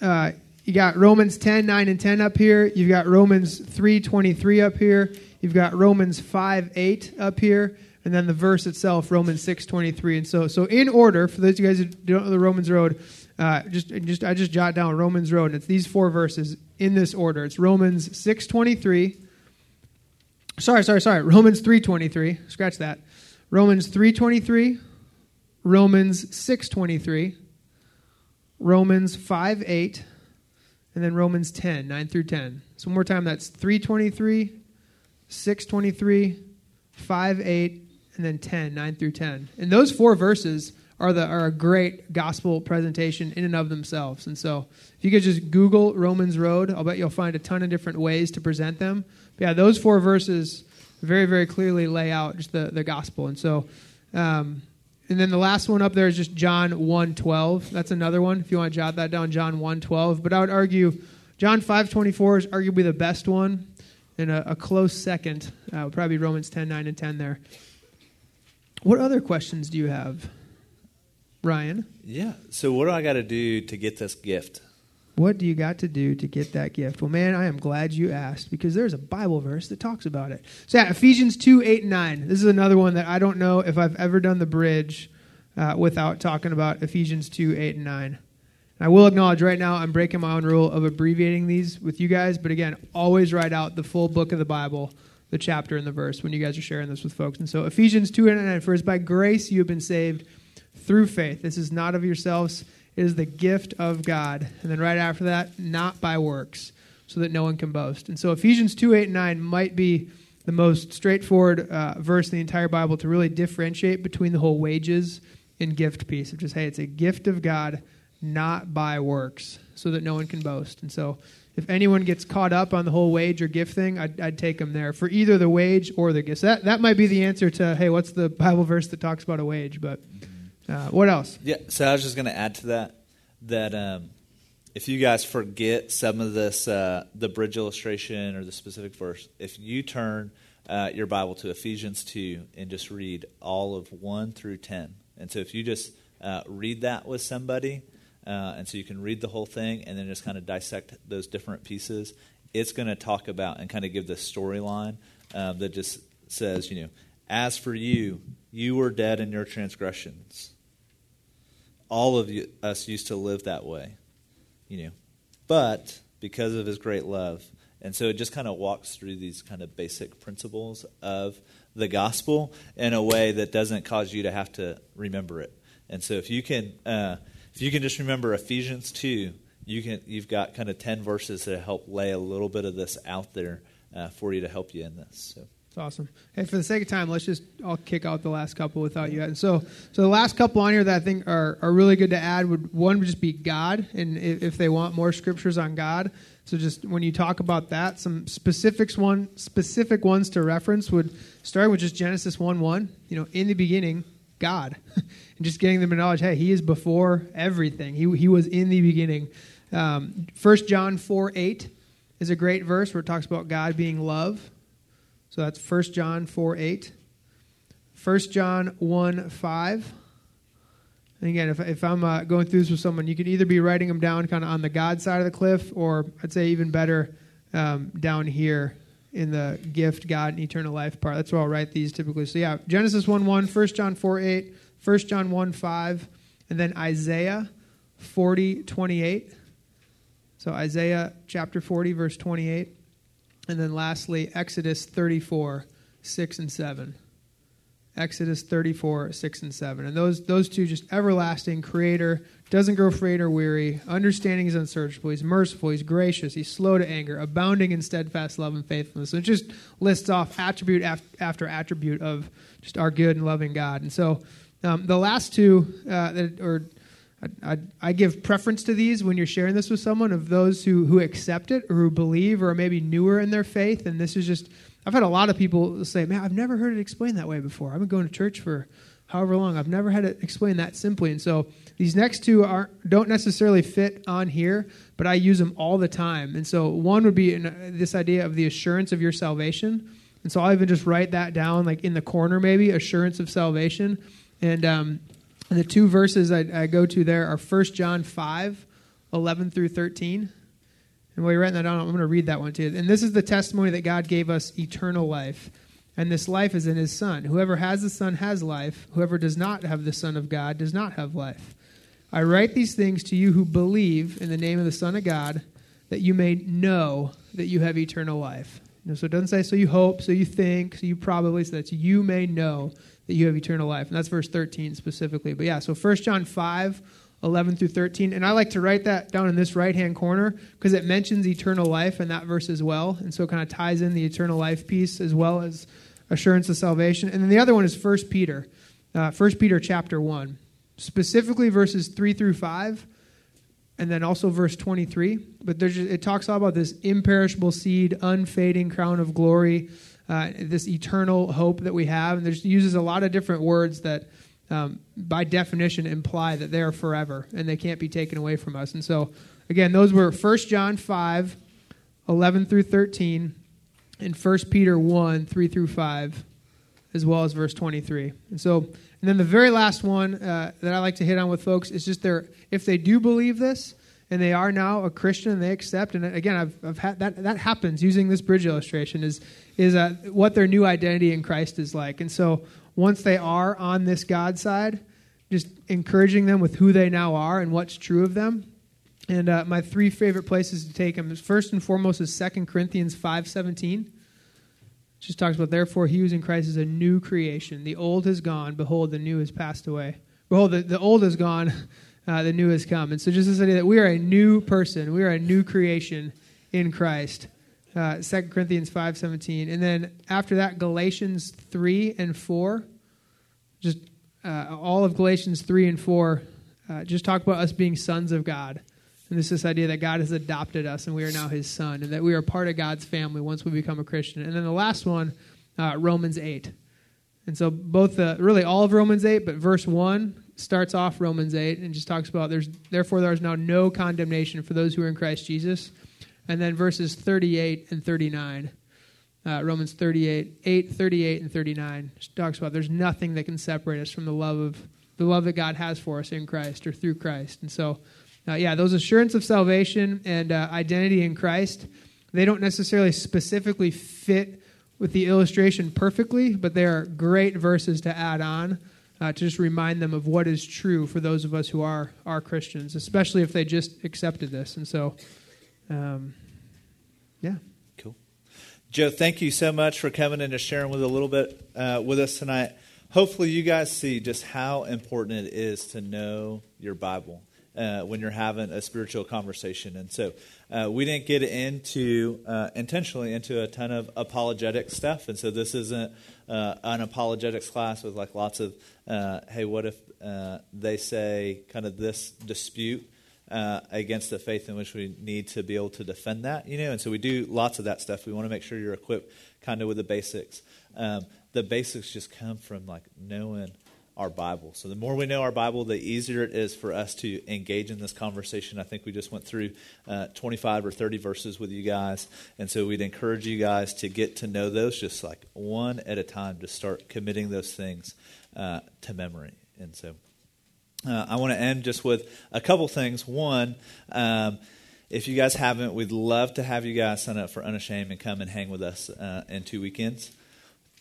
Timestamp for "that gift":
76.52-77.02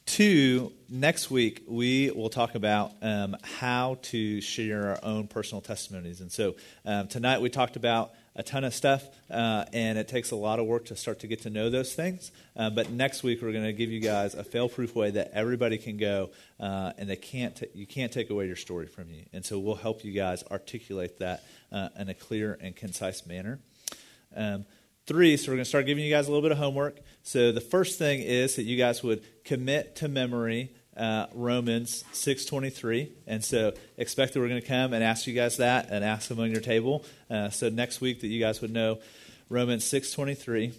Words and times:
Two, 0.06 0.72
next 0.90 1.30
week 1.30 1.64
we 1.68 2.10
will 2.12 2.30
talk 2.30 2.56
about 2.56 2.94
um, 3.04 3.38
how 3.44 4.00
to 4.04 4.42
share 4.42 4.90
our 4.90 5.00
own 5.04 5.28
personal 5.28 5.62
testimonies. 5.62 6.22
And 6.22 6.32
so 6.32 6.56
um, 6.86 7.08
tonight 7.08 7.42
we 7.42 7.50
talked 7.50 7.76
about 7.76 8.12
a 8.36 8.44
ton 8.44 8.64
of 8.64 8.74
stuff, 8.74 9.04
uh, 9.30 9.66
and 9.74 9.98
it 9.98 10.08
takes 10.08 10.32
a 10.32 10.36
lot 10.36 10.60
of 10.60 10.66
work 10.66 10.86
to 10.86 10.96
start 10.96 11.20
to 11.20 11.28
get 11.28 11.42
to 11.42 11.50
know 11.50 11.70
those 11.70 11.94
things. 11.94 12.32
Uh, 12.56 12.70
but 12.70 12.90
next 12.90 13.24
week 13.24 13.42
we're 13.42 13.52
going 13.52 13.66
to 13.66 13.74
give 13.74 13.92
you 13.92 14.00
guys 14.00 14.34
a 14.34 14.44
fail-proof 14.44 14.96
way 14.96 15.12
that 15.12 15.32
everybody 15.34 15.78
can 15.78 15.98
go, 15.98 16.30
uh, 16.60 16.94
and 16.98 17.10
they 17.10 17.16
can't 17.16 17.56
t- 17.56 17.68
you 17.74 17.86
can't 17.86 18.12
take 18.12 18.30
away 18.30 18.48
your 18.48 18.56
story 18.56 18.88
from 18.88 19.10
you. 19.10 19.24
And 19.34 19.46
so 19.46 19.60
we'll 19.60 19.76
help 19.76 20.04
you 20.04 20.12
guys 20.12 20.44
articulate 20.50 21.20
that 21.20 21.44
uh, 21.72 21.90
in 21.98 22.10
a 22.10 22.14
clear 22.14 22.58
and 22.62 22.76
concise 22.76 23.26
manner. 23.26 23.60
Um, 24.36 24.66
three, 25.06 25.36
so 25.38 25.52
we're 25.52 25.56
going 25.56 25.64
to 25.64 25.70
start 25.70 25.86
giving 25.86 26.04
you 26.04 26.12
guys 26.12 26.28
a 26.28 26.32
little 26.32 26.44
bit 26.44 26.52
of 26.52 26.60
homework. 26.60 27.00
So 27.24 27.52
the 27.52 27.62
first 27.62 27.98
thing 27.98 28.22
is 28.22 28.56
that 28.56 28.64
you 28.64 28.78
guys 28.78 29.04
would 29.04 29.24
commit 29.44 29.96
to 29.98 30.08
memory 30.08 30.72
uh, 31.00 31.28
Romans 31.34 32.04
6.23. 32.14 33.10
And 33.26 33.44
so 33.44 33.74
expect 33.98 34.34
that 34.34 34.40
we're 34.40 34.50
going 34.50 34.62
to 34.62 34.68
come 34.68 34.94
and 34.94 35.04
ask 35.04 35.26
you 35.26 35.34
guys 35.34 35.58
that 35.58 35.90
and 35.90 36.04
ask 36.04 36.28
them 36.28 36.40
on 36.40 36.52
your 36.52 36.62
table. 36.62 37.06
Uh, 37.30 37.50
so 37.50 37.70
next 37.70 38.02
week 38.02 38.22
that 38.22 38.28
you 38.28 38.40
guys 38.40 38.62
would 38.62 38.72
know 38.72 39.00
Romans 39.48 39.86
6.23. 39.86 40.74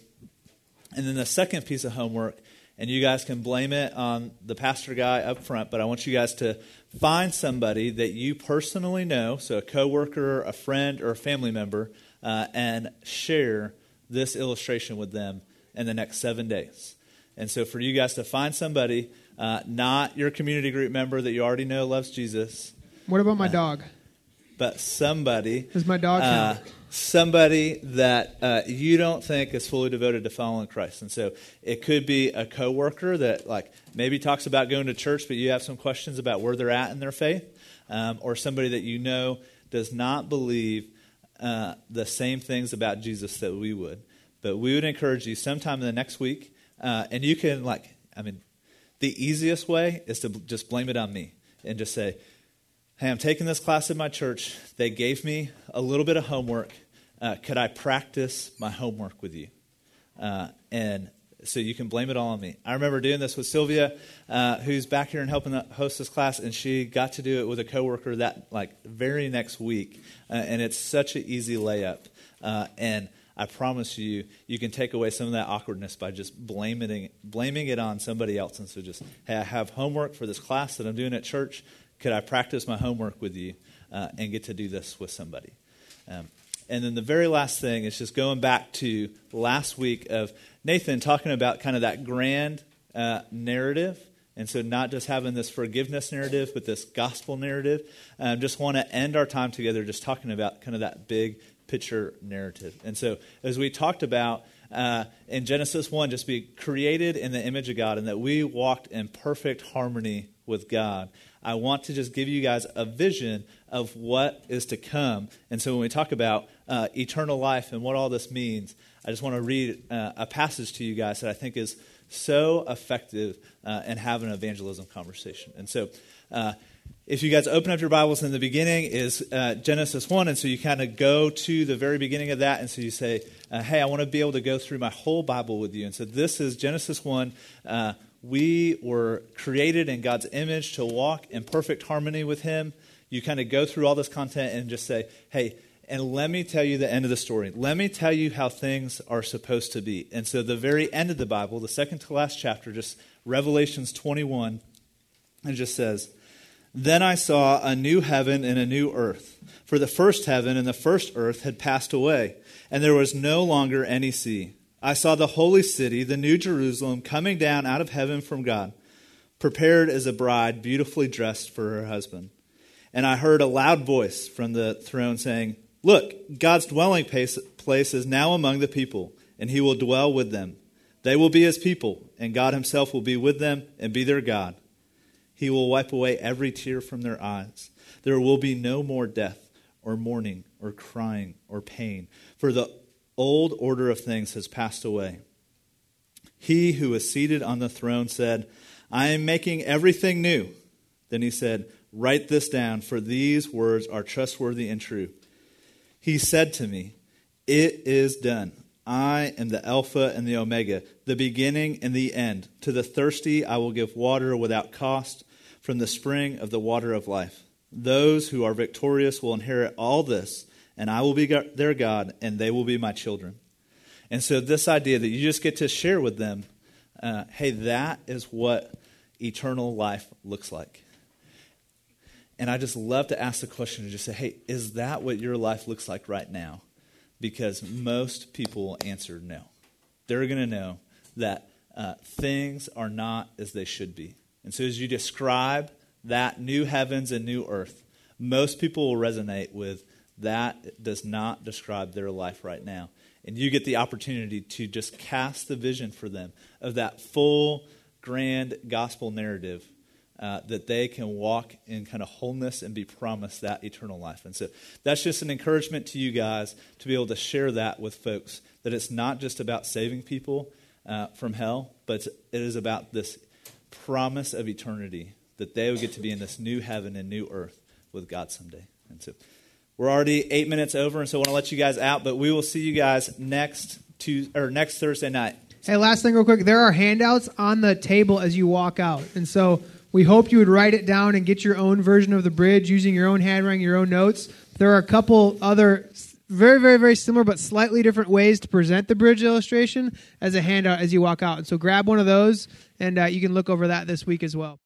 And 0.95 1.07
then 1.07 1.15
the 1.15 1.25
second 1.25 1.65
piece 1.65 1.83
of 1.83 1.93
homework, 1.93 2.37
and 2.77 2.89
you 2.89 3.01
guys 3.01 3.25
can 3.25 3.41
blame 3.41 3.73
it 3.73 3.93
on 3.93 4.31
the 4.45 4.55
pastor 4.55 4.93
guy 4.93 5.21
up 5.21 5.39
front, 5.43 5.71
but 5.71 5.81
I 5.81 5.85
want 5.85 6.05
you 6.05 6.13
guys 6.13 6.33
to 6.35 6.59
find 6.99 7.33
somebody 7.33 7.89
that 7.91 8.11
you 8.11 8.35
personally 8.35 9.05
know, 9.05 9.37
so 9.37 9.57
a 9.57 9.61
coworker, 9.61 10.41
a 10.41 10.53
friend, 10.53 11.01
or 11.01 11.11
a 11.11 11.15
family 11.15 11.51
member, 11.51 11.91
uh, 12.21 12.47
and 12.53 12.89
share 13.03 13.73
this 14.09 14.35
illustration 14.35 14.97
with 14.97 15.11
them 15.11 15.41
in 15.73 15.85
the 15.85 15.93
next 15.93 16.17
seven 16.17 16.47
days. 16.47 16.95
And 17.37 17.49
so, 17.49 17.65
for 17.65 17.79
you 17.79 17.93
guys 17.93 18.13
to 18.15 18.23
find 18.23 18.53
somebody, 18.53 19.09
uh, 19.37 19.61
not 19.65 20.17
your 20.17 20.31
community 20.31 20.71
group 20.71 20.91
member 20.91 21.21
that 21.21 21.31
you 21.31 21.43
already 21.43 21.65
know 21.65 21.85
loves 21.87 22.11
Jesus. 22.11 22.73
What 23.07 23.21
about 23.21 23.37
my 23.37 23.47
uh, 23.47 23.51
dog? 23.51 23.83
But 24.57 24.79
somebody. 24.79 25.63
Does 25.73 25.85
my 25.85 25.97
dog 25.97 26.21
uh, 26.21 26.55
Somebody 26.93 27.79
that 27.83 28.35
uh, 28.41 28.61
you 28.67 28.97
don't 28.97 29.23
think 29.23 29.53
is 29.53 29.65
fully 29.65 29.89
devoted 29.89 30.25
to 30.25 30.29
following 30.29 30.67
Christ. 30.67 31.01
And 31.01 31.09
so 31.09 31.31
it 31.63 31.81
could 31.81 32.05
be 32.05 32.29
a 32.29 32.45
coworker 32.45 33.17
that, 33.17 33.47
like, 33.47 33.71
maybe 33.95 34.19
talks 34.19 34.45
about 34.45 34.69
going 34.69 34.87
to 34.87 34.93
church, 34.93 35.23
but 35.29 35.37
you 35.37 35.51
have 35.51 35.63
some 35.63 35.77
questions 35.77 36.19
about 36.19 36.41
where 36.41 36.53
they're 36.55 36.69
at 36.69 36.91
in 36.91 36.99
their 36.99 37.13
faith, 37.13 37.45
um, 37.89 38.19
or 38.21 38.35
somebody 38.35 38.67
that 38.69 38.81
you 38.81 38.99
know 38.99 39.39
does 39.69 39.93
not 39.93 40.27
believe 40.27 40.89
uh, 41.39 41.75
the 41.89 42.05
same 42.05 42.41
things 42.41 42.73
about 42.73 42.99
Jesus 42.99 43.37
that 43.39 43.53
we 43.53 43.73
would. 43.73 44.03
But 44.41 44.57
we 44.57 44.75
would 44.75 44.83
encourage 44.83 45.25
you 45.25 45.35
sometime 45.35 45.79
in 45.79 45.85
the 45.85 45.93
next 45.93 46.19
week, 46.19 46.53
uh, 46.81 47.05
and 47.09 47.23
you 47.23 47.37
can, 47.37 47.63
like, 47.63 47.95
I 48.17 48.21
mean, 48.21 48.41
the 49.01 49.23
easiest 49.23 49.67
way 49.67 50.01
is 50.07 50.19
to 50.21 50.29
just 50.29 50.69
blame 50.69 50.87
it 50.87 50.95
on 50.95 51.11
me 51.11 51.33
and 51.63 51.77
just 51.77 51.93
say, 51.93 52.17
hey, 52.97 53.09
I'm 53.09 53.17
taking 53.17 53.45
this 53.45 53.59
class 53.59 53.89
in 53.89 53.97
my 53.97 54.09
church. 54.09 54.57
They 54.77 54.89
gave 54.89 55.25
me 55.25 55.49
a 55.73 55.81
little 55.81 56.05
bit 56.05 56.17
of 56.17 56.25
homework. 56.25 56.71
Uh, 57.19 57.35
could 57.41 57.57
I 57.57 57.67
practice 57.67 58.51
my 58.59 58.69
homework 58.69 59.21
with 59.21 59.33
you? 59.33 59.47
Uh, 60.19 60.49
and 60.71 61.09
so 61.43 61.59
you 61.59 61.73
can 61.73 61.87
blame 61.87 62.11
it 62.11 62.17
all 62.17 62.29
on 62.29 62.39
me. 62.39 62.57
I 62.63 62.73
remember 62.73 63.01
doing 63.01 63.19
this 63.19 63.35
with 63.35 63.47
Sylvia, 63.47 63.97
uh, 64.29 64.59
who's 64.59 64.85
back 64.85 65.09
here 65.09 65.21
and 65.21 65.29
helping 65.29 65.53
host 65.71 65.97
this 65.97 66.09
class, 66.09 66.37
and 66.37 66.53
she 66.53 66.85
got 66.85 67.13
to 67.13 67.23
do 67.23 67.41
it 67.41 67.47
with 67.47 67.59
a 67.59 67.63
coworker 67.63 68.15
that 68.17 68.47
like 68.51 68.83
very 68.83 69.29
next 69.29 69.59
week, 69.59 70.03
uh, 70.29 70.33
and 70.33 70.61
it's 70.61 70.77
such 70.77 71.15
an 71.15 71.23
easy 71.25 71.55
layup. 71.55 72.05
Uh, 72.43 72.67
and 72.77 73.09
I 73.37 73.45
promise 73.45 73.97
you, 73.97 74.25
you 74.47 74.59
can 74.59 74.71
take 74.71 74.93
away 74.93 75.09
some 75.09 75.27
of 75.27 75.33
that 75.33 75.47
awkwardness 75.47 75.95
by 75.95 76.11
just 76.11 76.37
blaming 76.37 77.09
blaming 77.23 77.67
it 77.67 77.79
on 77.79 77.99
somebody 77.99 78.37
else. 78.37 78.59
And 78.59 78.69
so 78.69 78.81
just, 78.81 79.03
hey, 79.25 79.37
I 79.37 79.43
have 79.43 79.71
homework 79.71 80.15
for 80.15 80.25
this 80.25 80.39
class 80.39 80.77
that 80.77 80.87
I'm 80.87 80.95
doing 80.95 81.13
at 81.13 81.23
church. 81.23 81.63
Could 81.99 82.11
I 82.11 82.21
practice 82.21 82.67
my 82.67 82.77
homework 82.77 83.21
with 83.21 83.35
you 83.35 83.53
uh, 83.91 84.09
and 84.17 84.31
get 84.31 84.43
to 84.45 84.53
do 84.53 84.67
this 84.67 84.99
with 84.99 85.11
somebody? 85.11 85.51
Um, 86.07 86.27
and 86.71 86.83
then 86.83 86.95
the 86.95 87.01
very 87.01 87.27
last 87.27 87.59
thing 87.59 87.83
is 87.83 87.97
just 87.97 88.15
going 88.15 88.39
back 88.39 88.71
to 88.73 89.09
last 89.33 89.77
week 89.77 90.07
of 90.09 90.31
Nathan 90.63 90.99
talking 90.99 91.31
about 91.31 91.59
kind 91.59 91.75
of 91.75 91.81
that 91.81 92.03
grand 92.03 92.63
uh, 92.95 93.21
narrative. 93.31 93.99
And 94.37 94.49
so, 94.49 94.61
not 94.61 94.91
just 94.91 95.07
having 95.07 95.33
this 95.33 95.49
forgiveness 95.49 96.13
narrative, 96.13 96.51
but 96.53 96.65
this 96.65 96.85
gospel 96.85 97.35
narrative. 97.35 97.81
Um, 98.17 98.39
just 98.39 98.59
want 98.59 98.77
to 98.77 98.89
end 98.95 99.17
our 99.17 99.25
time 99.25 99.51
together 99.51 99.83
just 99.83 100.01
talking 100.01 100.31
about 100.31 100.61
kind 100.61 100.73
of 100.73 100.79
that 100.79 101.09
big 101.09 101.41
picture 101.71 102.13
narrative. 102.21 102.77
And 102.83 102.97
so, 102.97 103.17
as 103.43 103.57
we 103.57 103.69
talked 103.69 104.03
about 104.03 104.43
uh, 104.73 105.05
in 105.29 105.45
Genesis 105.45 105.89
1, 105.89 106.09
just 106.09 106.27
be 106.27 106.41
created 106.41 107.15
in 107.15 107.31
the 107.31 107.41
image 107.41 107.69
of 107.69 107.77
God 107.77 107.97
and 107.97 108.09
that 108.09 108.19
we 108.19 108.43
walked 108.43 108.87
in 108.87 109.07
perfect 109.07 109.61
harmony 109.61 110.27
with 110.45 110.67
God. 110.67 111.09
I 111.41 111.55
want 111.55 111.85
to 111.85 111.93
just 111.93 112.13
give 112.13 112.27
you 112.27 112.41
guys 112.41 112.67
a 112.75 112.83
vision 112.83 113.45
of 113.69 113.95
what 113.95 114.43
is 114.49 114.65
to 114.67 114.77
come. 114.77 115.29
And 115.49 115.61
so, 115.61 115.71
when 115.71 115.81
we 115.81 115.89
talk 115.89 116.11
about 116.11 116.49
uh, 116.67 116.89
eternal 116.95 117.39
life 117.39 117.71
and 117.71 117.81
what 117.81 117.95
all 117.95 118.09
this 118.09 118.29
means, 118.29 118.75
I 119.05 119.11
just 119.11 119.23
want 119.23 119.35
to 119.35 119.41
read 119.41 119.89
uh, 119.89 120.11
a 120.17 120.25
passage 120.25 120.73
to 120.73 120.83
you 120.83 120.93
guys 120.93 121.21
that 121.21 121.29
I 121.29 121.33
think 121.33 121.55
is 121.55 121.77
so 122.09 122.65
effective 122.67 123.37
uh, 123.63 123.83
in 123.87 123.97
having 123.97 124.27
an 124.27 124.33
evangelism 124.33 124.87
conversation. 124.93 125.53
And 125.55 125.69
so, 125.69 125.87
uh, 126.33 126.53
if 127.11 127.21
you 127.21 127.29
guys 127.29 127.45
open 127.45 127.73
up 127.73 127.81
your 127.81 127.89
Bibles 127.89 128.23
in 128.23 128.31
the 128.31 128.39
beginning 128.39 128.85
is 128.85 129.21
uh, 129.33 129.55
Genesis 129.55 130.09
1, 130.09 130.29
and 130.29 130.37
so 130.37 130.47
you 130.47 130.57
kind 130.57 130.81
of 130.81 130.95
go 130.95 131.29
to 131.29 131.65
the 131.65 131.75
very 131.75 131.97
beginning 131.97 132.31
of 132.31 132.39
that, 132.39 132.61
and 132.61 132.69
so 132.69 132.81
you 132.81 132.89
say, 132.89 133.19
uh, 133.51 133.61
hey, 133.61 133.81
I 133.81 133.85
want 133.85 133.99
to 133.99 134.05
be 134.05 134.21
able 134.21 134.31
to 134.31 134.39
go 134.39 134.57
through 134.57 134.77
my 134.77 134.91
whole 134.91 135.21
Bible 135.21 135.59
with 135.59 135.75
you. 135.75 135.85
And 135.85 135.93
so 135.93 136.05
this 136.05 136.39
is 136.39 136.55
Genesis 136.55 137.03
1. 137.03 137.33
Uh, 137.65 137.93
we 138.23 138.79
were 138.81 139.23
created 139.35 139.89
in 139.89 139.99
God's 139.99 140.25
image 140.31 140.77
to 140.77 140.85
walk 140.85 141.29
in 141.29 141.43
perfect 141.43 141.83
harmony 141.83 142.23
with 142.23 142.43
Him. 142.43 142.71
You 143.09 143.21
kind 143.21 143.41
of 143.41 143.49
go 143.49 143.65
through 143.65 143.87
all 143.87 143.95
this 143.95 144.07
content 144.07 144.55
and 144.55 144.69
just 144.69 144.87
say, 144.87 145.09
hey, 145.31 145.57
and 145.89 146.13
let 146.13 146.29
me 146.29 146.45
tell 146.45 146.63
you 146.63 146.77
the 146.77 146.89
end 146.89 147.03
of 147.03 147.11
the 147.11 147.17
story. 147.17 147.51
Let 147.53 147.75
me 147.75 147.89
tell 147.89 148.13
you 148.13 148.31
how 148.31 148.47
things 148.47 149.01
are 149.09 149.21
supposed 149.21 149.73
to 149.73 149.81
be. 149.81 150.07
And 150.13 150.25
so, 150.25 150.43
the 150.43 150.55
very 150.55 150.91
end 150.93 151.11
of 151.11 151.17
the 151.17 151.25
Bible, 151.25 151.59
the 151.59 151.67
second 151.67 151.99
to 151.99 152.13
last 152.13 152.39
chapter, 152.39 152.71
just 152.71 152.97
Revelations 153.25 153.91
21, 153.91 154.61
it 155.43 155.53
just 155.53 155.75
says, 155.75 156.09
Then 156.73 157.03
I 157.03 157.15
saw 157.15 157.61
a 157.61 157.75
new 157.75 158.01
heaven 158.01 158.43
and 158.43 158.57
a 158.57 158.65
new 158.65 158.91
earth. 158.93 159.37
For 159.65 159.77
the 159.77 159.87
first 159.87 160.25
heaven 160.25 160.57
and 160.57 160.67
the 160.67 160.73
first 160.73 161.13
earth 161.15 161.43
had 161.43 161.59
passed 161.59 161.93
away, 161.93 162.35
and 162.69 162.83
there 162.83 162.93
was 162.93 163.15
no 163.15 163.43
longer 163.43 163.83
any 163.83 164.11
sea. 164.11 164.55
I 164.81 164.93
saw 164.93 165.15
the 165.15 165.27
holy 165.27 165.63
city, 165.63 166.03
the 166.03 166.17
new 166.17 166.37
Jerusalem, 166.37 167.01
coming 167.01 167.37
down 167.37 167.65
out 167.65 167.81
of 167.81 167.89
heaven 167.89 168.21
from 168.21 168.43
God, 168.43 168.73
prepared 169.39 169.89
as 169.89 170.05
a 170.05 170.13
bride 170.13 170.61
beautifully 170.61 171.07
dressed 171.07 171.51
for 171.51 171.69
her 171.71 171.85
husband. 171.85 172.31
And 172.93 173.05
I 173.05 173.15
heard 173.15 173.41
a 173.41 173.47
loud 173.47 173.85
voice 173.85 174.27
from 174.27 174.53
the 174.53 174.73
throne 174.73 175.17
saying, 175.17 175.55
Look, 175.83 176.13
God's 176.37 176.65
dwelling 176.67 177.05
place 177.05 177.93
is 177.93 178.05
now 178.05 178.33
among 178.33 178.59
the 178.59 178.67
people, 178.67 179.13
and 179.39 179.49
he 179.49 179.61
will 179.61 179.75
dwell 179.75 180.11
with 180.11 180.31
them. 180.31 180.57
They 181.03 181.15
will 181.15 181.29
be 181.29 181.41
his 181.41 181.57
people, 181.57 182.03
and 182.19 182.33
God 182.33 182.53
himself 182.53 182.93
will 182.93 183.01
be 183.01 183.17
with 183.17 183.39
them 183.39 183.63
and 183.79 183.93
be 183.93 184.03
their 184.03 184.21
God. 184.21 184.55
He 185.41 185.49
will 185.49 185.69
wipe 185.69 185.91
away 185.91 186.19
every 186.19 186.51
tear 186.51 186.81
from 186.81 187.01
their 187.01 187.19
eyes. 187.19 187.71
There 188.03 188.19
will 188.19 188.37
be 188.37 188.53
no 188.53 188.83
more 188.83 189.07
death, 189.07 189.49
or 189.81 189.97
mourning, 189.97 190.43
or 190.59 190.71
crying, 190.71 191.33
or 191.47 191.61
pain, 191.61 192.07
for 192.37 192.51
the 192.51 192.69
old 193.17 193.55
order 193.57 193.89
of 193.89 193.99
things 193.99 194.35
has 194.35 194.47
passed 194.47 194.85
away. 194.85 195.17
He 196.37 196.73
who 196.73 196.93
is 196.93 197.09
seated 197.09 197.41
on 197.41 197.57
the 197.57 197.69
throne 197.69 198.07
said, 198.07 198.51
I 198.91 199.07
am 199.07 199.25
making 199.25 199.63
everything 199.63 200.21
new. 200.21 200.49
Then 201.09 201.23
he 201.23 201.31
said, 201.31 201.65
Write 201.91 202.27
this 202.27 202.47
down, 202.47 202.81
for 202.81 203.01
these 203.01 203.49
words 203.49 203.87
are 203.87 204.03
trustworthy 204.03 204.69
and 204.69 204.79
true. 204.79 205.09
He 205.99 206.19
said 206.19 206.53
to 206.53 206.67
me, 206.67 206.93
It 207.47 207.81
is 207.87 208.15
done. 208.15 208.51
I 208.85 209.33
am 209.39 209.49
the 209.49 209.65
Alpha 209.65 210.13
and 210.15 210.27
the 210.27 210.37
Omega, 210.37 210.83
the 211.05 211.15
beginning 211.15 211.79
and 211.81 211.95
the 211.95 212.13
end. 212.13 212.47
To 212.61 212.71
the 212.71 212.83
thirsty 212.83 213.43
I 213.43 213.57
will 213.57 213.71
give 213.71 213.95
water 213.95 214.37
without 214.37 214.71
cost 214.71 215.23
from 215.61 215.77
the 215.77 215.87
spring 215.87 216.39
of 216.39 216.49
the 216.49 216.59
water 216.59 216.91
of 216.93 217.07
life. 217.07 217.43
Those 217.71 218.29
who 218.29 218.43
are 218.43 218.53
victorious 218.53 219.21
will 219.21 219.33
inherit 219.33 219.73
all 219.77 220.03
this, 220.03 220.45
and 220.75 220.89
I 220.89 221.01
will 221.01 221.13
be 221.13 221.25
their 221.25 221.73
God, 221.73 222.13
and 222.21 222.37
they 222.37 222.51
will 222.51 222.65
be 222.65 222.77
my 222.77 222.91
children. 222.91 223.35
And 224.09 224.21
so, 224.21 224.41
this 224.41 224.67
idea 224.67 224.99
that 224.99 225.07
you 225.07 225.21
just 225.21 225.41
get 225.41 225.57
to 225.57 225.69
share 225.69 226.01
with 226.01 226.17
them, 226.17 226.43
uh, 227.01 227.23
hey, 227.31 227.51
that 227.51 227.99
is 228.07 228.25
what 228.25 228.73
eternal 229.21 229.75
life 229.75 230.05
looks 230.25 230.51
like. 230.51 230.83
And 232.37 232.49
I 232.49 232.57
just 232.57 232.75
love 232.75 233.07
to 233.07 233.21
ask 233.21 233.41
the 233.41 233.47
question 233.47 233.83
and 233.85 233.91
just 233.91 234.03
say, 234.03 234.13
hey, 234.13 234.35
is 234.47 234.73
that 234.73 235.03
what 235.03 235.19
your 235.19 235.37
life 235.37 235.67
looks 235.67 235.87
like 235.87 236.09
right 236.09 236.29
now? 236.29 236.61
Because 237.19 237.61
most 237.61 238.33
people 238.33 238.63
will 238.65 238.77
answer 238.83 239.21
no. 239.23 239.43
They're 240.07 240.25
going 240.25 240.39
to 240.39 240.47
know 240.47 240.79
that 241.17 241.47
uh, 241.77 241.93
things 242.03 242.67
are 242.75 242.89
not 242.89 243.29
as 243.37 243.53
they 243.53 243.63
should 243.63 243.95
be. 243.95 244.15
And 244.43 244.53
so, 244.53 244.63
as 244.63 244.79
you 244.79 244.87
describe 244.87 245.71
that 246.03 246.41
new 246.41 246.65
heavens 246.65 247.11
and 247.11 247.25
new 247.25 247.45
earth, 247.45 247.83
most 248.17 248.59
people 248.59 248.91
will 248.91 248.99
resonate 248.99 249.53
with 249.53 249.83
that 250.17 250.81
does 250.81 251.03
not 251.03 251.43
describe 251.43 251.93
their 251.93 252.11
life 252.11 252.43
right 252.43 252.63
now. 252.63 252.89
And 253.25 253.37
you 253.37 253.49
get 253.49 253.65
the 253.65 253.75
opportunity 253.75 254.41
to 254.41 254.67
just 254.67 254.97
cast 254.97 255.47
the 255.47 255.55
vision 255.55 255.91
for 255.91 256.09
them 256.09 256.33
of 256.59 256.75
that 256.75 257.01
full, 257.01 257.67
grand 258.01 258.57
gospel 258.67 259.11
narrative 259.11 259.63
uh, 260.19 260.41
that 260.47 260.67
they 260.67 260.87
can 260.87 261.07
walk 261.07 261.55
in 261.65 261.85
kind 261.85 262.03
of 262.03 262.09
wholeness 262.09 262.61
and 262.61 262.75
be 262.75 262.85
promised 262.85 263.41
that 263.41 263.63
eternal 263.63 263.99
life. 263.99 264.23
And 264.25 264.35
so 264.35 264.47
that's 264.83 265.03
just 265.03 265.23
an 265.23 265.31
encouragement 265.31 265.87
to 265.87 265.99
you 265.99 266.11
guys 266.11 266.55
to 266.79 266.87
be 266.87 266.93
able 266.93 267.07
to 267.07 267.15
share 267.15 267.51
that 267.53 267.79
with 267.79 267.95
folks 267.95 268.41
that 268.63 268.73
it's 268.73 268.91
not 268.91 269.19
just 269.19 269.39
about 269.39 269.65
saving 269.65 270.03
people 270.03 270.51
uh, 270.85 271.07
from 271.07 271.33
hell, 271.33 271.71
but 271.87 272.05
it 272.05 272.41
is 272.41 272.55
about 272.55 272.93
this 272.93 273.17
promise 273.71 274.33
of 274.33 274.47
eternity 274.47 275.13
that 275.37 275.55
they 275.55 275.71
will 275.71 275.77
get 275.77 275.93
to 275.93 275.99
be 275.99 276.11
in 276.11 276.19
this 276.19 276.39
new 276.39 276.59
heaven 276.59 276.95
and 276.95 277.09
new 277.09 277.27
earth 277.31 277.59
with 277.91 278.07
God 278.07 278.31
someday. 278.31 278.65
And 278.89 279.01
so 279.01 279.13
we're 279.77 279.89
already 279.89 280.31
eight 280.31 280.47
minutes 280.47 280.75
over, 280.75 280.99
and 280.99 281.09
so 281.09 281.17
I 281.17 281.19
want 281.19 281.27
to 281.27 281.33
let 281.33 281.51
you 281.51 281.57
guys 281.57 281.77
out, 281.77 282.03
but 282.03 282.15
we 282.17 282.31
will 282.31 282.43
see 282.43 282.61
you 282.61 282.73
guys 282.73 283.17
next 283.17 283.79
Tuesday, 283.97 284.39
or 284.39 284.51
next 284.51 284.79
Thursday 284.79 285.09
night. 285.09 285.35
Hey, 285.63 285.77
last 285.77 286.03
thing, 286.03 286.13
real 286.13 286.25
quick. 286.25 286.45
There 286.45 286.59
are 286.59 286.71
handouts 286.71 287.29
on 287.37 287.61
the 287.61 287.75
table 287.75 288.19
as 288.19 288.37
you 288.37 288.47
walk 288.47 288.79
out, 288.79 289.03
and 289.15 289.27
so 289.27 289.63
we 289.91 290.03
hope 290.03 290.31
you 290.31 290.37
would 290.37 290.49
write 290.49 290.73
it 290.73 290.85
down 290.85 291.15
and 291.15 291.25
get 291.25 291.43
your 291.43 291.57
own 291.57 291.81
version 291.81 292.13
of 292.13 292.23
the 292.23 292.31
bridge 292.31 292.69
using 292.69 292.93
your 292.93 293.07
own 293.07 293.21
handwriting, 293.21 293.61
your 293.61 293.77
own 293.77 293.89
notes. 293.89 294.29
There 294.57 294.73
are 294.73 294.77
a 294.77 294.85
couple 294.85 295.37
other 295.41 295.89
very, 296.31 296.59
very, 296.59 296.77
very 296.77 296.95
similar 296.95 297.25
but 297.25 297.37
slightly 297.37 297.83
different 297.83 298.09
ways 298.09 298.39
to 298.39 298.47
present 298.47 298.87
the 298.87 298.95
bridge 298.95 299.21
illustration 299.21 299.95
as 300.21 300.33
a 300.33 300.41
handout 300.41 300.79
as 300.79 300.93
you 300.93 301.01
walk 301.01 301.21
out. 301.21 301.37
And 301.37 301.45
so 301.45 301.57
grab 301.57 301.87
one 301.87 301.99
of 301.99 302.05
those, 302.05 302.47
and 302.79 302.97
uh, 302.97 303.05
you 303.05 303.19
can 303.19 303.33
look 303.33 303.49
over 303.49 303.67
that 303.67 303.85
this 303.85 304.05
week 304.05 304.23
as 304.23 304.35
well. 304.35 304.59